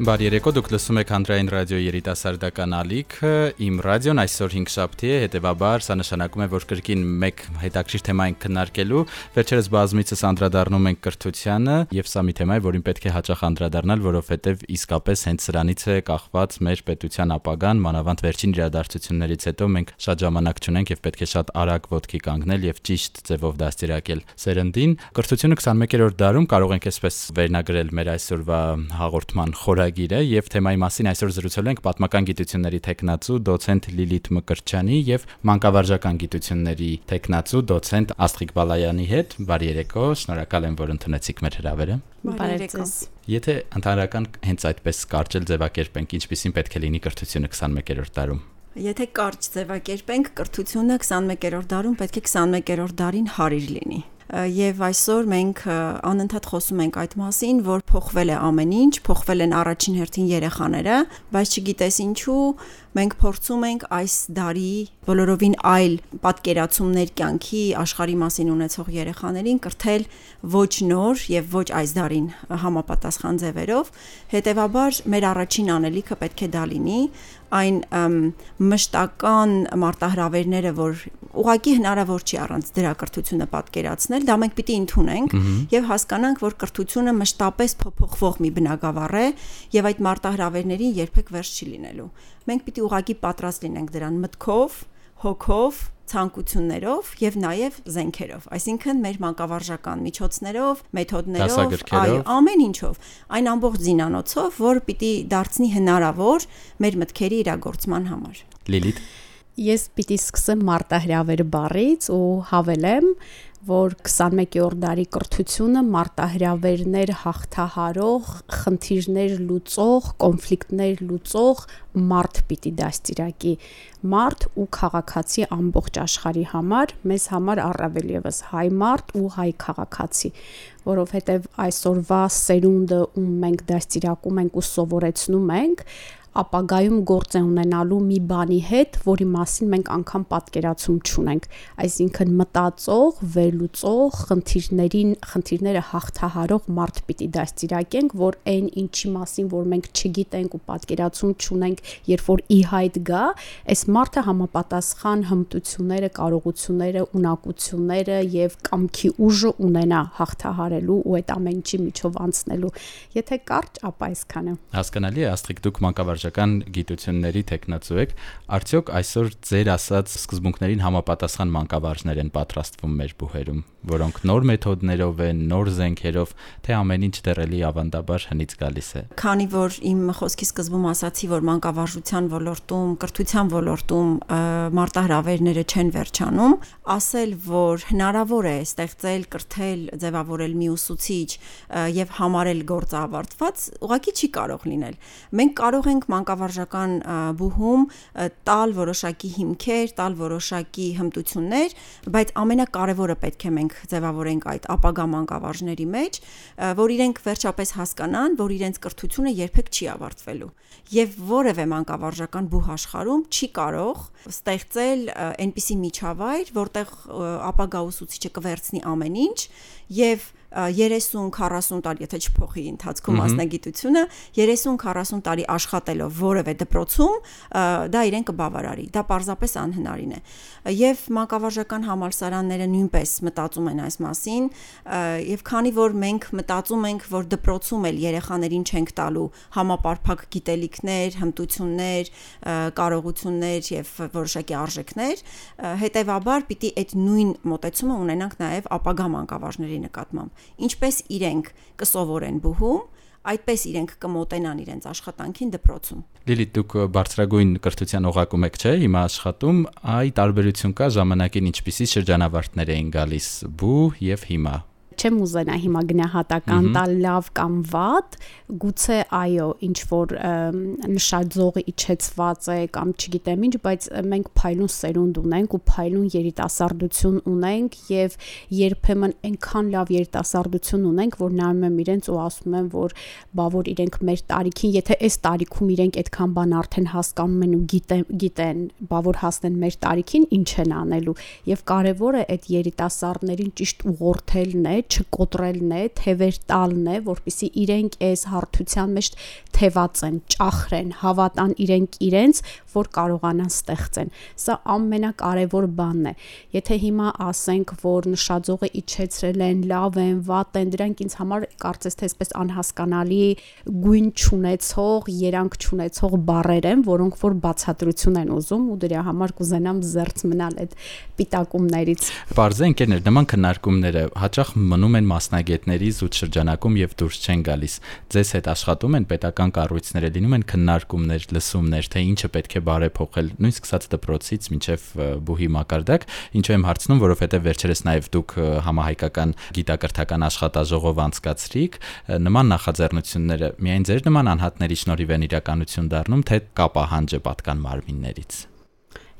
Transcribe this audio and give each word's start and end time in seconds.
Բարի 0.00 0.24
երեկո, 0.24 0.50
դուք 0.56 0.68
լսում 0.72 0.98
եք 1.02 1.10
Հանրային 1.12 1.48
ռադիոյի 1.52 1.84
երիտասարդական 1.90 2.72
ալիքը։ 2.72 3.32
Իմ 3.66 3.80
ռադիոն 3.84 4.20
այսօր 4.22 4.54
5 4.56 4.70
շաբթի 4.72 5.08
է, 5.10 5.16
հետեւաբար 5.26 5.84
սա 5.84 5.96
նշանակում 6.00 6.40
է, 6.40 6.46
որ 6.54 6.64
կրկին 6.70 7.02
մեկ 7.20 7.42
հետաքրիր 7.60 8.04
թեմա 8.08 8.28
ենք 8.30 8.38
քննարկելու։ 8.40 9.02
Վերջերս 9.36 9.68
բազմիցս 9.76 10.24
անդրադառնում 10.30 10.88
ենք 10.88 11.02
կրթությանը, 11.04 11.76
եւ 12.00 12.08
սա 12.08 12.24
մի 12.24 12.34
թեմա 12.40 12.56
է, 12.56 12.64
որին 12.64 12.84
պետք 12.88 13.04
է 13.04 13.12
հաճախ 13.20 13.44
անդրադառնալ, 13.50 14.00
որովհետեւ 14.08 14.64
իսկապես 14.80 15.24
հենց 15.28 15.44
սրանից 15.50 15.84
է 15.84 15.98
կախված 16.08 16.56
մեր 16.64 16.82
պետության 16.88 17.36
ապագան, 17.36 17.84
մանավանդ 17.84 18.24
վերջին 18.24 18.56
իրադարձություններից 18.56 19.46
հետո 19.50 19.68
մենք 19.76 19.94
շատ 20.00 20.24
ժամանակ 20.24 20.64
չունենք 20.64 20.94
եւ 20.96 21.04
պետք 21.04 21.20
է 21.20 21.30
շատ 21.36 21.54
արագ 21.60 21.90
ոտքի 21.92 22.20
կանգնել 22.24 22.66
եւ 22.70 22.80
ճիշտ 22.88 23.22
ձևով 23.28 23.60
դաստիարակել 23.60 24.24
սերնդին։ 24.40 24.96
Կրթությունը 25.20 25.60
21-րդ 25.60 26.20
դարում 26.24 26.48
կարող 26.50 26.74
ենք 26.78 26.90
այսպես 26.90 27.20
վերնագրել 27.40 27.94
մեր 28.00 28.12
այսօրվա 28.14 28.60
հաղորդման 29.00 29.56
խորը 29.60 29.89
ծրագիրը 29.90 30.18
եւ 30.22 30.48
թեմայի 30.54 30.78
մասին 30.80 31.08
այսօր 31.10 31.30
զրուցելու 31.34 31.70
ենք 31.70 31.80
պատմական 31.82 32.26
գիտությունների 32.28 32.78
տեխնացու 32.86 33.38
դոցենտ 33.48 33.88
Լիլիթ 33.98 34.28
Մկրտչյանի 34.36 34.98
եւ 35.10 35.24
մանկավարժական 35.50 36.20
գիտությունների 36.22 36.90
տեխնացու 37.10 37.62
դոցենտ 37.70 38.14
Աստղիկ 38.26 38.54
Բալայանի 38.54 39.06
հետ։ 39.10 39.34
Բարի 39.50 39.70
երեկո, 39.70 40.04
շնորհակալ 40.20 40.68
եմ, 40.70 40.78
որ 40.78 40.94
ընդունեցիք 40.94 41.42
մեր 41.46 41.58
հրավերը։ 41.60 41.98
Բարի 42.30 42.54
երեկո։ 42.60 42.86
Եթե 43.34 43.56
ընդհանրական 43.80 44.30
հենց 44.46 44.68
այդպես 44.70 45.02
կարճել 45.10 45.50
ձևակերպենք, 45.50 46.16
ինչպեսին 46.20 46.56
պետք 46.60 46.78
է 46.78 46.84
լինի 46.86 47.02
կրթությունը 47.10 47.50
21-րդ 47.50 48.14
դարում։ 48.20 48.40
Եթե 48.80 49.06
կարճ 49.18 49.46
ձևակերպենք, 49.50 50.32
կրթությունը 50.38 50.98
21-րդ 51.02 51.70
դարում 51.74 51.96
պետք 52.00 52.20
է 52.20 52.24
21-րդ 52.30 52.98
դարին 53.00 53.30
հարիր 53.40 53.70
լինի 53.80 54.02
եւ 54.30 54.82
այսօր 54.86 55.28
մենք 55.30 55.62
անընդհատ 56.06 56.44
խոսում 56.50 56.82
ենք 56.84 56.98
այդ 57.02 57.14
մասին, 57.20 57.62
որ 57.66 57.80
փոխվել 57.90 58.30
է 58.30 58.36
ամեն 58.50 58.74
ինչ, 58.80 58.92
փոխվել 59.08 59.44
են 59.46 59.54
առաջին 59.60 59.96
հերթին 60.00 60.28
երեխաները, 60.30 60.98
բայց 61.34 61.56
չգիտես 61.60 61.98
ինչու 62.06 62.44
մենք 62.90 63.12
փորձում 63.20 63.64
ենք 63.68 63.84
այս 63.94 64.14
դարի 64.34 64.70
բոլորովին 65.06 65.52
այլ 65.70 65.92
պատկերացումներ 66.24 67.12
կյանքի 67.20 67.60
աշխարհի 67.78 68.16
մասին 68.22 68.48
ունեցող 68.50 68.88
երեխաներին 68.96 69.60
կրթել 69.66 70.06
ոչ 70.54 70.72
նոր 70.90 71.22
եւ 71.30 71.54
ոչ 71.54 71.66
այս 71.80 71.94
դարին 72.00 72.26
համապատասխան 72.64 73.38
ձևերով 73.44 73.92
հետեւաբար 74.34 75.00
մեր 75.14 75.28
առաջին 75.30 75.70
անելիքը 75.76 76.18
պետք 76.24 76.42
է 76.42 76.50
դա 76.50 76.64
լինի 76.74 77.00
այն 77.50 77.78
մշտական 78.70 79.54
մարտահրավերները, 79.82 80.72
որ 80.76 81.00
ուղակի 81.40 81.72
հնարավոր 81.78 82.24
չի 82.26 82.38
առանց 82.44 82.70
դրա 82.76 82.92
կրթությունը 83.00 83.46
պատկերացնել, 83.54 84.26
դա 84.28 84.36
մենք 84.42 84.54
պիտի 84.58 84.76
ընդունենք 84.80 85.34
եւ 85.74 85.88
հասկանանք, 85.90 86.42
որ 86.46 86.56
կրթությունը 86.62 87.14
մշտապես 87.20 87.74
փոփոխվող 87.82 88.40
մի 88.44 88.50
բնագավառ 88.58 89.16
է 89.20 89.26
եւ 89.76 89.90
այդ 89.90 90.02
մարտահրավերներին 90.10 90.96
երբեք 91.00 91.34
վերջ 91.36 91.50
չի 91.60 91.68
լինելու։ 91.70 92.08
Մենք 92.50 92.66
պիտի 92.66 92.84
ուղակի 92.86 93.16
պատրաստ 93.24 93.66
լինենք 93.66 93.94
դրան 93.94 94.20
մտքով, 94.26 94.80
հոգով, 95.20 95.80
ցանկություններով 96.10 97.10
եւ 97.22 97.36
նաեւ 97.44 97.78
զենքերով 97.94 98.46
այսինքն 98.56 99.02
մեր 99.04 99.18
մանկավարժական 99.24 100.02
միջոցներով 100.06 100.82
մեթոդներով 100.98 101.74
այ 102.00 102.16
ամեն 102.34 102.64
ինչով 102.66 103.10
այն 103.38 103.50
ամբողջ 103.54 103.84
զինանոցով 103.86 104.60
որ 104.64 104.82
պիտի 104.88 105.12
դարձնի 105.34 105.68
հնարավոր 105.76 106.46
մեր 106.84 106.98
մտքերի 107.04 107.40
իրագործման 107.44 108.08
համար 108.10 108.42
լիլիթ 108.74 109.02
ես 109.60 109.86
պիտի 109.98 110.18
սկսեմ 110.24 110.60
մարտահրավեր 110.70 111.44
բառից 111.54 112.10
ու 112.16 112.26
հավելեմ 112.50 113.08
որ 113.68 113.92
21-րդ 114.08 114.78
դարի 114.80 115.02
կրթությունը 115.12 115.80
մարտահրավերներ 115.92 117.10
հաղթահարող, 117.20 118.30
խնդիրներ 118.56 119.34
լուծող, 119.50 120.06
կոնֆլիկտներ 120.24 121.02
լուծող 121.10 121.60
մարդ 122.10 122.40
պիտի 122.48 122.72
դաստիարակի 122.78 123.52
մարդ 124.14 124.46
ու 124.56 124.66
քաղաքացի 124.78 125.44
ամբողջ 125.58 126.00
աշխարհի 126.06 126.44
համար, 126.54 126.94
մեզ 127.10 127.26
համար 127.34 127.62
առավել 127.66 128.12
եւս 128.14 128.38
հայ 128.54 128.66
մարդ 128.80 129.12
ու 129.20 129.28
հայ 129.36 129.50
քաղաքացի, 129.66 130.30
որովհետեւ 130.88 131.48
այսօրվա 131.66 132.22
սերունդը 132.40 133.00
ում 133.20 133.28
մենք 133.44 133.66
դաստիարակում 133.68 134.40
ենք 134.40 134.56
ու 134.56 134.66
սովորեցնում 134.70 135.52
ենք, 135.60 135.84
ապագայում 136.38 136.98
գործ 137.10 137.36
է 137.36 137.40
ունենալու 137.42 137.98
մի 138.06 138.18
բանի 138.30 138.58
հետ, 138.70 138.98
որի 139.02 139.26
մասին 139.34 139.70
մենք 139.74 139.88
անգամ 139.94 140.24
պատկերացում 140.30 140.98
չունենք։ 141.10 141.48
Այսինքն 141.84 142.34
մտածող, 142.40 143.22
վերլուծող, 143.34 144.18
խնդիրներին, 144.30 145.10
խնդիրները 145.30 145.82
հաղթահարող 145.90 146.68
մարդ 146.78 147.00
պիտի 147.10 147.28
դաստիարակենք, 147.34 148.14
որ 148.20 148.38
այն 148.54 148.68
ինչի 148.84 149.10
մասին, 149.16 149.48
որ 149.50 149.66
մենք 149.74 149.90
չգիտենք 149.90 150.54
ու 150.54 150.62
պատկերացում 150.70 151.34
չունենք, 151.40 151.82
երբ 152.10 152.24
որ 152.30 152.44
ի 152.46 152.60
հայտ 152.70 153.00
գա, 153.10 153.24
այս 153.74 153.82
մարդը 153.90 154.24
համապատասխան 154.30 155.26
հմտությունները, 155.30 156.10
կարողությունները, 156.20 157.04
ունակությունները 157.18 158.20
եւ 158.38 158.56
կամքի 158.70 159.12
ուժը 159.26 159.52
ունենա 159.66 160.00
հաղթահարելու 160.20 161.00
ու 161.10 161.18
այդ 161.20 161.34
ամեն 161.34 161.58
ինչի 161.60 161.82
միջով 161.90 162.18
անցնելու։ 162.30 162.72
Եթե 163.18 163.40
կարճ, 163.50 163.80
ապա 163.90 164.10
այսքանը։ 164.10 164.56
Հասկանալի 164.78 165.24
է, 165.24 165.28
աստղիկ 165.30 165.62
դուք 165.66 165.80
մանկավար 165.84 166.19
վարժական 166.20 166.52
գիտությունների 166.74 167.42
տեխնացու 167.48 167.98
եք, 168.04 168.10
արդյոք 168.52 168.90
այսօր 169.00 169.28
ձեր 169.48 169.68
ասած 169.72 170.12
սկզբունքներին 170.20 170.82
համապատասխան 170.84 171.52
մանկավարժներ 171.56 172.20
են 172.20 172.30
պատրաստվում 172.34 172.96
մեր 173.00 173.14
բուհերում, 173.20 173.60
որոնք 173.90 174.20
նոր 174.28 174.46
մեթոդներով 174.50 175.22
են, 175.24 175.40
նոր 175.50 175.70
զենքերով, 175.80 176.34
թե 176.66 176.74
ամեն 176.76 177.06
ինչ 177.08 177.16
դեռելի 177.24 177.60
ավանդաբար 177.70 178.26
հնից 178.30 178.52
գալիս 178.60 178.90
է։ 179.00 179.02
Քանի 179.20 179.46
որ 179.54 179.78
իմ 179.90 180.02
խոսքի 180.20 180.48
սկզբում 180.50 180.84
ասացի, 180.90 181.30
որ 181.30 181.46
մանկավարժության 181.48 182.28
ոլորտում, 182.34 182.90
կրթության 183.00 183.52
ոլորտում 183.54 184.10
մարտահրավերները 184.80 185.64
չեն 185.70 185.92
վերջանում, 185.96 186.54
ասել, 187.00 187.34
որ 187.48 187.86
հնարավոր 187.90 188.50
է 188.50 188.56
ստեղծել, 188.68 189.26
կրթել, 189.30 189.80
ձևավորել 190.04 190.54
մի 190.60 190.68
ուսուցիչ 190.74 191.30
եւ 192.00 192.14
համարել 192.20 192.62
գործը 192.70 192.98
ավարտված, 193.00 193.66
ուղղակի 193.80 194.14
չի 194.20 194.28
կարող 194.36 194.66
լինել։ 194.70 194.96
Մենք 195.40 195.54
կարող 195.60 195.90
ենք 195.90 196.09
մանկավարժական 196.10 196.94
բուհում 197.40 197.84
տալ 198.50 198.74
որոշակի 198.78 199.30
հիմքեր, 199.36 199.92
տալ 200.00 200.16
որոշակի 200.20 200.86
հմտություններ, 201.00 201.76
բայց 202.16 202.32
ամենակարևորը 202.44 203.16
պետք 203.24 203.46
է 203.50 203.52
մենք 203.60 203.76
ձևավորենք 203.90 204.48
այդ 204.54 204.68
ապագա 204.76 205.06
մանկավարժների 205.14 205.86
մեջ, 205.94 206.20
որ 206.80 206.94
իրենք 206.96 207.22
վերջապես 207.26 207.74
հասկանան, 207.80 208.36
որ 208.40 208.56
իրենց 208.60 208.82
կրթությունը 208.86 209.34
երբեք 209.40 209.70
չի 209.70 209.90
ավարտվելու 209.94 210.50
եւ 210.90 211.16
որևէ 211.30 211.64
մանկավարժական 211.70 212.50
բուհ 212.50 212.68
աշխարհում 212.74 213.22
չի 213.30 213.48
կարող 213.58 214.02
ստեղծել 214.30 215.02
այնպիսի 215.14 215.76
միջավայր, 215.84 216.52
որտեղ 216.56 216.92
ապագա 217.50 217.82
ուսուցիչը 217.90 218.30
կվերցնի 218.38 218.82
ամեն 218.90 219.18
ինչ 219.24 219.38
եւ 220.00 220.28
30-40 220.50 221.82
տարի, 221.84 222.04
եթե 222.04 222.18
չփոխի 222.26 222.64
ընթացքում 222.74 223.18
մասնագիտությունը, 223.20 224.02
30-40 224.38 225.22
տարի 225.26 225.44
աշխատելով 225.54 226.16
որևէ 226.20 226.54
դպրոցում, 226.64 227.14
դա 227.94 228.00
իրեն 228.10 228.26
կբավարարի։ 228.30 228.86
Դա 228.90 229.02
պարզապես 229.10 229.54
անհնարին 229.62 230.14
է։ 230.16 230.20
Եվ 230.80 231.04
մանկավարժական 231.16 231.86
համալսարանները 231.86 232.66
նույնպես 232.74 233.12
մտածում 233.30 233.70
են 233.70 233.82
այս 233.86 233.96
մասին, 234.04 234.48
եւ 235.30 235.44
քանի 235.50 235.72
որ 235.78 235.96
մենք 236.00 236.26
մտածում 236.40 236.84
ենք, 236.90 237.06
որ 237.14 237.30
դպրոցում 237.34 237.86
էլ 237.90 238.00
երեխաներին 238.10 238.66
չենք 238.70 238.92
տալու 239.00 239.26
համապարփակ 239.56 240.24
գիտելիքներ, 240.34 241.18
հմտություններ, 241.20 242.12
կարողություններ 242.80 243.70
եւ 243.70 243.94
որոշակի 244.18 244.58
արժեքներ, 244.60 245.24
հետեւաբար 245.80 246.46
պիտի 246.50 246.70
այդ 246.80 246.94
նույն 247.00 247.32
մոտեցումը 247.54 247.98
ունենանք 248.04 248.38
նաեւ 248.40 248.70
ապագա 248.80 249.08
մանկավարժների 249.14 249.80
նկատմամբ 249.86 250.39
ինչպես 250.66 250.96
իրենք 251.20 251.52
կսովորեն 251.80 252.40
բուհում, 252.44 252.80
այդպես 253.30 253.64
իրենք 253.68 253.90
կմոտենան 254.00 254.60
իրենց 254.64 254.86
աշխատանքին 254.90 255.50
դպրոցում։ 255.56 256.00
Լիլիթ, 256.30 256.52
դուք 256.56 256.76
բարձրագույն 256.96 257.52
կրթության 257.66 258.08
օղակում 258.10 258.46
եք, 258.48 258.58
չէ՞, 258.60 258.72
հիմա 258.80 259.02
աշխատում, 259.10 259.60
այ 260.00 260.08
տարբերություն 260.20 260.74
կա 260.80 260.88
ժամանակին 260.96 261.50
ինչպիսի 261.52 261.90
շրջանավարտներ 261.92 262.74
էին 262.80 262.90
գալիս 262.96 263.28
բու 263.60 263.86
եւ 264.08 264.26
հիմա 264.30 264.56
չեմ 265.00 265.20
ուզենա 265.24 265.56
հիմա 265.64 265.82
գնահատական 265.90 266.66
տալ 266.76 266.92
լավ 267.00 267.28
կամ 267.38 267.54
վատ, 267.70 268.16
գուցե 268.60 268.98
այո, 269.16 269.46
ինչ 269.66 269.78
որ 269.90 270.14
նշաձողը 270.90 271.62
իջեցված 271.72 272.48
է 272.54 272.58
կամ 272.74 272.92
չգիտեմ 273.00 273.46
ինչ, 273.48 273.54
բայց 273.64 273.86
մենք 274.10 274.30
փայլուն 274.40 274.72
սերունդ 274.74 275.20
ունենք 275.20 275.56
ու 275.56 275.60
փայլուն 275.70 276.08
երիտասարդություն 276.14 277.18
ունենք 277.30 277.78
եւ 277.90 278.16
երբեմն 278.60 279.14
այնքան 279.30 279.70
լավ 279.74 279.92
երիտասարդություն 279.96 280.86
ունենք, 280.90 281.18
որ 281.20 281.34
նայում 281.40 281.64
եմ 281.70 281.80
իրենց 281.84 282.10
ու 282.10 282.18
ասում 282.26 282.56
եմ, 282.60 282.68
որ 282.74 282.96
բա 283.40 283.46
որ 283.56 283.70
իրենք 283.70 283.98
մեր 284.10 284.22
տարիքին, 284.30 284.74
եթե 284.80 284.98
այս 285.00 285.16
տարիքում 285.26 285.72
իրենք 285.74 286.00
այդքան 286.00 286.34
բան 286.36 286.54
արդեն 286.60 286.90
հասկանում 286.90 287.44
են 287.46 287.54
ու 287.56 287.62
գիտեն, 287.70 288.04
գիտեն, 288.20 288.60
բա 288.90 289.00
որ 289.06 289.20
հասնեն 289.20 289.58
մեր 289.64 289.78
տարիքին, 289.86 290.26
ինչ 290.40 290.50
են 290.64 290.74
անելու 290.80 291.16
եւ 291.50 291.64
կարեւորը 291.70 292.22
այդ 292.34 292.48
երիտասարդներին 292.54 293.52
ճիշտ 293.60 293.84
ուղղորդելն 293.90 294.68
է, 294.70 294.76
չկոտրելն 294.90 295.74
է, 295.76 295.82
թևեր 296.00 296.38
տալն 296.50 296.90
է, 296.90 296.96
որpիսի 297.06 297.50
իրենք 297.64 297.98
այս 298.10 298.26
հարթության 298.32 298.96
մեջ 298.98 299.10
թևածեն, 299.60 300.16
ճախրեն, 300.32 300.90
հավատան 301.04 301.52
իրենք 301.60 301.98
իրենց, 302.08 302.42
որ 302.70 302.88
կարողանան 302.96 303.50
ստեղծեն։ 303.50 304.12
Սա 304.40 304.56
ամենակարևոր 304.74 305.66
բանն 305.80 306.08
է։ 306.10 306.12
Եթե 306.56 306.78
հիմա 306.84 307.08
ասենք, 307.26 307.74
որ 307.84 308.08
նշաձողը 308.14 308.70
իջեցրել 308.80 309.44
են, 309.46 309.62
լավ 309.70 309.98
են, 310.00 310.20
վատ 310.30 310.58
են, 310.60 310.72
դրանք 310.74 311.02
ինձ 311.04 311.16
համար 311.20 311.46
կարծես 311.64 311.98
թե 312.00 312.08
այսպես 312.10 312.32
անհասկանալի 312.40 313.20
գույն 313.84 314.08
ճանաչող, 314.20 315.10
երանգ 315.20 315.58
ճանաչող 315.64 316.16
բառեր 316.30 316.68
են, 316.70 316.84
որոնք 316.90 317.18
որ 317.20 317.36
բացատրություն 317.44 318.20
են 318.20 318.32
ուզում 318.38 318.64
ու 318.70 318.78
դրա 318.84 319.04
համար 319.10 319.34
կուզենամ 319.40 319.82
զերծ 319.90 320.24
մնալ 320.30 320.58
այդ 320.64 320.76
պիտակումներից։ 321.20 322.08
Բարձե 322.38 322.68
ընկերներ, 322.70 323.02
նման 323.10 323.28
քննարկումները 323.30 324.04
հաճախ 324.20 324.52
մնում 324.70 324.98
են 325.00 325.10
մասնագետների 325.10 325.90
զուտ 326.00 326.20
շրջանակում 326.20 326.78
եւ 326.80 326.94
դուրս 327.00 327.20
չեն 327.20 327.44
գալիս։ 327.50 327.74
Ձեզ 328.14 328.32
հետ 328.36 328.50
աշխատում 328.54 328.96
են 329.00 329.08
պետական 329.10 329.49
կառույցները, 329.56 330.10
լինում 330.16 330.36
են 330.36 330.44
քննարկումներ, 330.50 331.26
լսումներ, 331.36 331.88
թե 331.94 332.02
ինչը 332.10 332.30
պետք 332.36 332.56
է 332.56 332.62
բարեփոխել, 332.68 333.30
նույն 333.40 333.54
սկսած 333.54 333.88
դպրոցից 333.94 334.48
մինչև 334.54 334.86
բուհի 335.30 335.48
մակարդակ, 335.56 336.06
ինչու 336.40 336.54
եմ 336.56 336.66
հարցնում, 336.70 337.02
որովհետեւ 337.04 337.44
վերջերս 337.50 337.84
նաեւ 337.90 338.10
դուք 338.14 338.36
համահայկական 338.68 339.34
գիտակրթական 339.60 340.26
աշխատաժողով 340.30 341.02
անցկացրիք, 341.06 341.80
նման 342.30 342.54
նախաձեռնությունները 342.54 343.52
միայն 343.60 343.90
ձեր 343.90 344.06
նման 344.10 344.32
անհատների 344.36 344.80
շնորհիվ 344.84 345.14
են 345.16 345.26
իրականություն 345.30 345.90
դառնում, 345.94 346.24
թե 346.30 346.40
կա 346.60 346.70
պահանջը 346.76 347.22
պատկան 347.26 347.66
մարմիններից։ 347.66 348.40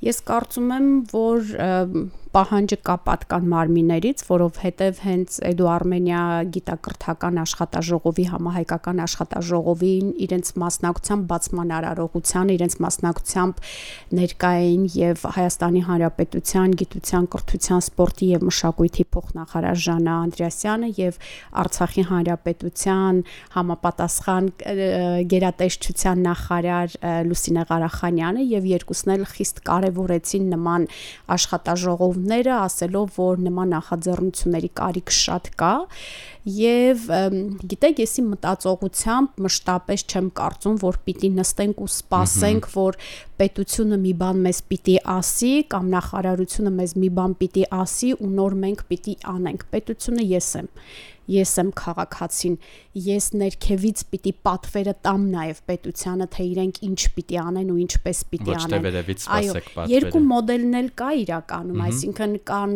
Ես 0.01 0.23
կարծում 0.25 0.71
եմ, 0.73 0.87
որ 1.11 1.49
պահանջը 2.31 2.77
կա 2.87 2.95
պատկան 3.07 3.47
մարմիններից, 3.51 4.21
որովհետև 4.29 4.99
հենց 5.03 5.37
Էդու 5.51 5.69
Արմենիա 5.71 6.21
գիտակրթական 6.55 7.41
աշխատաժողովի 7.43 8.27
համահայկական 8.31 9.01
աշխատաժողովին 9.05 10.13
իրենց 10.27 10.53
մասնակցությամբ 10.63 11.25
բացման 11.33 11.73
արարողության, 11.81 12.53
իրենց 12.55 12.77
մասնակցությամբ 12.87 13.65
ներկային 14.21 14.85
եւ 14.95 15.25
Հայաստանի 15.41 15.83
Հանրապետության 15.91 16.77
գիտության, 16.85 17.27
կրթության, 17.35 17.83
սպորտի 17.91 18.31
եւ 18.31 18.47
մշակույթի 18.51 19.07
փոխնախարար 19.17 19.83
Ժանա 19.91 20.15
Անդրեասյանը 20.31 20.93
եւ 21.01 21.21
Արցախի 21.65 22.07
Հանրապետության 22.11 23.21
համապատասխան 23.59 24.51
գերատեսչության 25.35 26.25
նախարար 26.31 26.97
Լուսինե 27.31 27.67
Ղարախանյանը 27.71 28.47
եւ 28.55 28.71
երկուսն 28.71 29.15
էլ 29.17 29.27
խիստ 29.35 29.63
կարեւորեցին 29.71 30.49
նման 30.55 30.89
աշխատաժողով 31.35 32.20
ծնողները 32.21 32.53
ասելով, 32.67 33.17
որ 33.17 33.41
նման 33.47 33.73
նախաձեռնությունների 33.75 34.71
կարիք 34.77 35.13
շատ 35.15 35.45
կա 35.61 35.73
եւ 36.51 37.05
գիտեք, 37.71 38.01
եսի 38.05 38.25
մտածողությամբ 38.29 39.41
մշտապես 39.45 40.05
չեմ 40.11 40.29
կարծում, 40.41 40.77
որ 40.85 40.99
պիտի 41.07 41.31
նստենք 41.37 41.81
ու 41.81 41.89
սպասենք, 41.91 42.69
որ 42.75 42.99
պետությունը 43.41 44.01
մի 44.05 44.15
բան 44.21 44.43
մեզ 44.47 44.63
պիտի 44.71 44.97
ասի 45.17 45.53
կամ 45.73 45.91
նախարարությունը 45.97 46.73
մեզ 46.81 46.97
մի 47.01 47.11
բան 47.21 47.37
պիտի 47.41 47.65
ասի 47.81 48.11
ու 48.21 48.33
նոր 48.41 48.59
մենք 48.65 48.85
պիտի 48.91 49.17
անենք։ 49.35 49.67
Պետությունը 49.75 50.27
ես 50.31 50.51
եմ 50.61 50.71
ես 51.31 51.53
եմ 51.61 51.73
քաղաքացին 51.81 52.57
ես 53.07 53.27
ներքևից 53.41 54.05
պիտի 54.13 54.33
պատվերը 54.47 54.95
տամ 55.07 55.27
նաև 55.35 55.61
պետությանը 55.71 56.29
թե 56.37 56.47
իրենք 56.51 56.81
ինչ 56.91 57.01
պիտի 57.17 57.41
անեն 57.45 57.75
ու 57.75 57.81
ինչպես 57.85 58.23
պիտի 58.31 58.55
անեն 58.57 58.61
ոչ 58.61 58.71
թե 58.71 58.81
վերևից 58.87 59.27
սպասեք 59.27 59.69
պատվերը 59.75 59.95
երկու 59.97 60.25
մոդելն 60.31 60.81
էլ 60.81 60.91
կա 61.01 61.11
իրականում 61.25 61.85
այսինքն 61.91 62.39
կան 62.51 62.75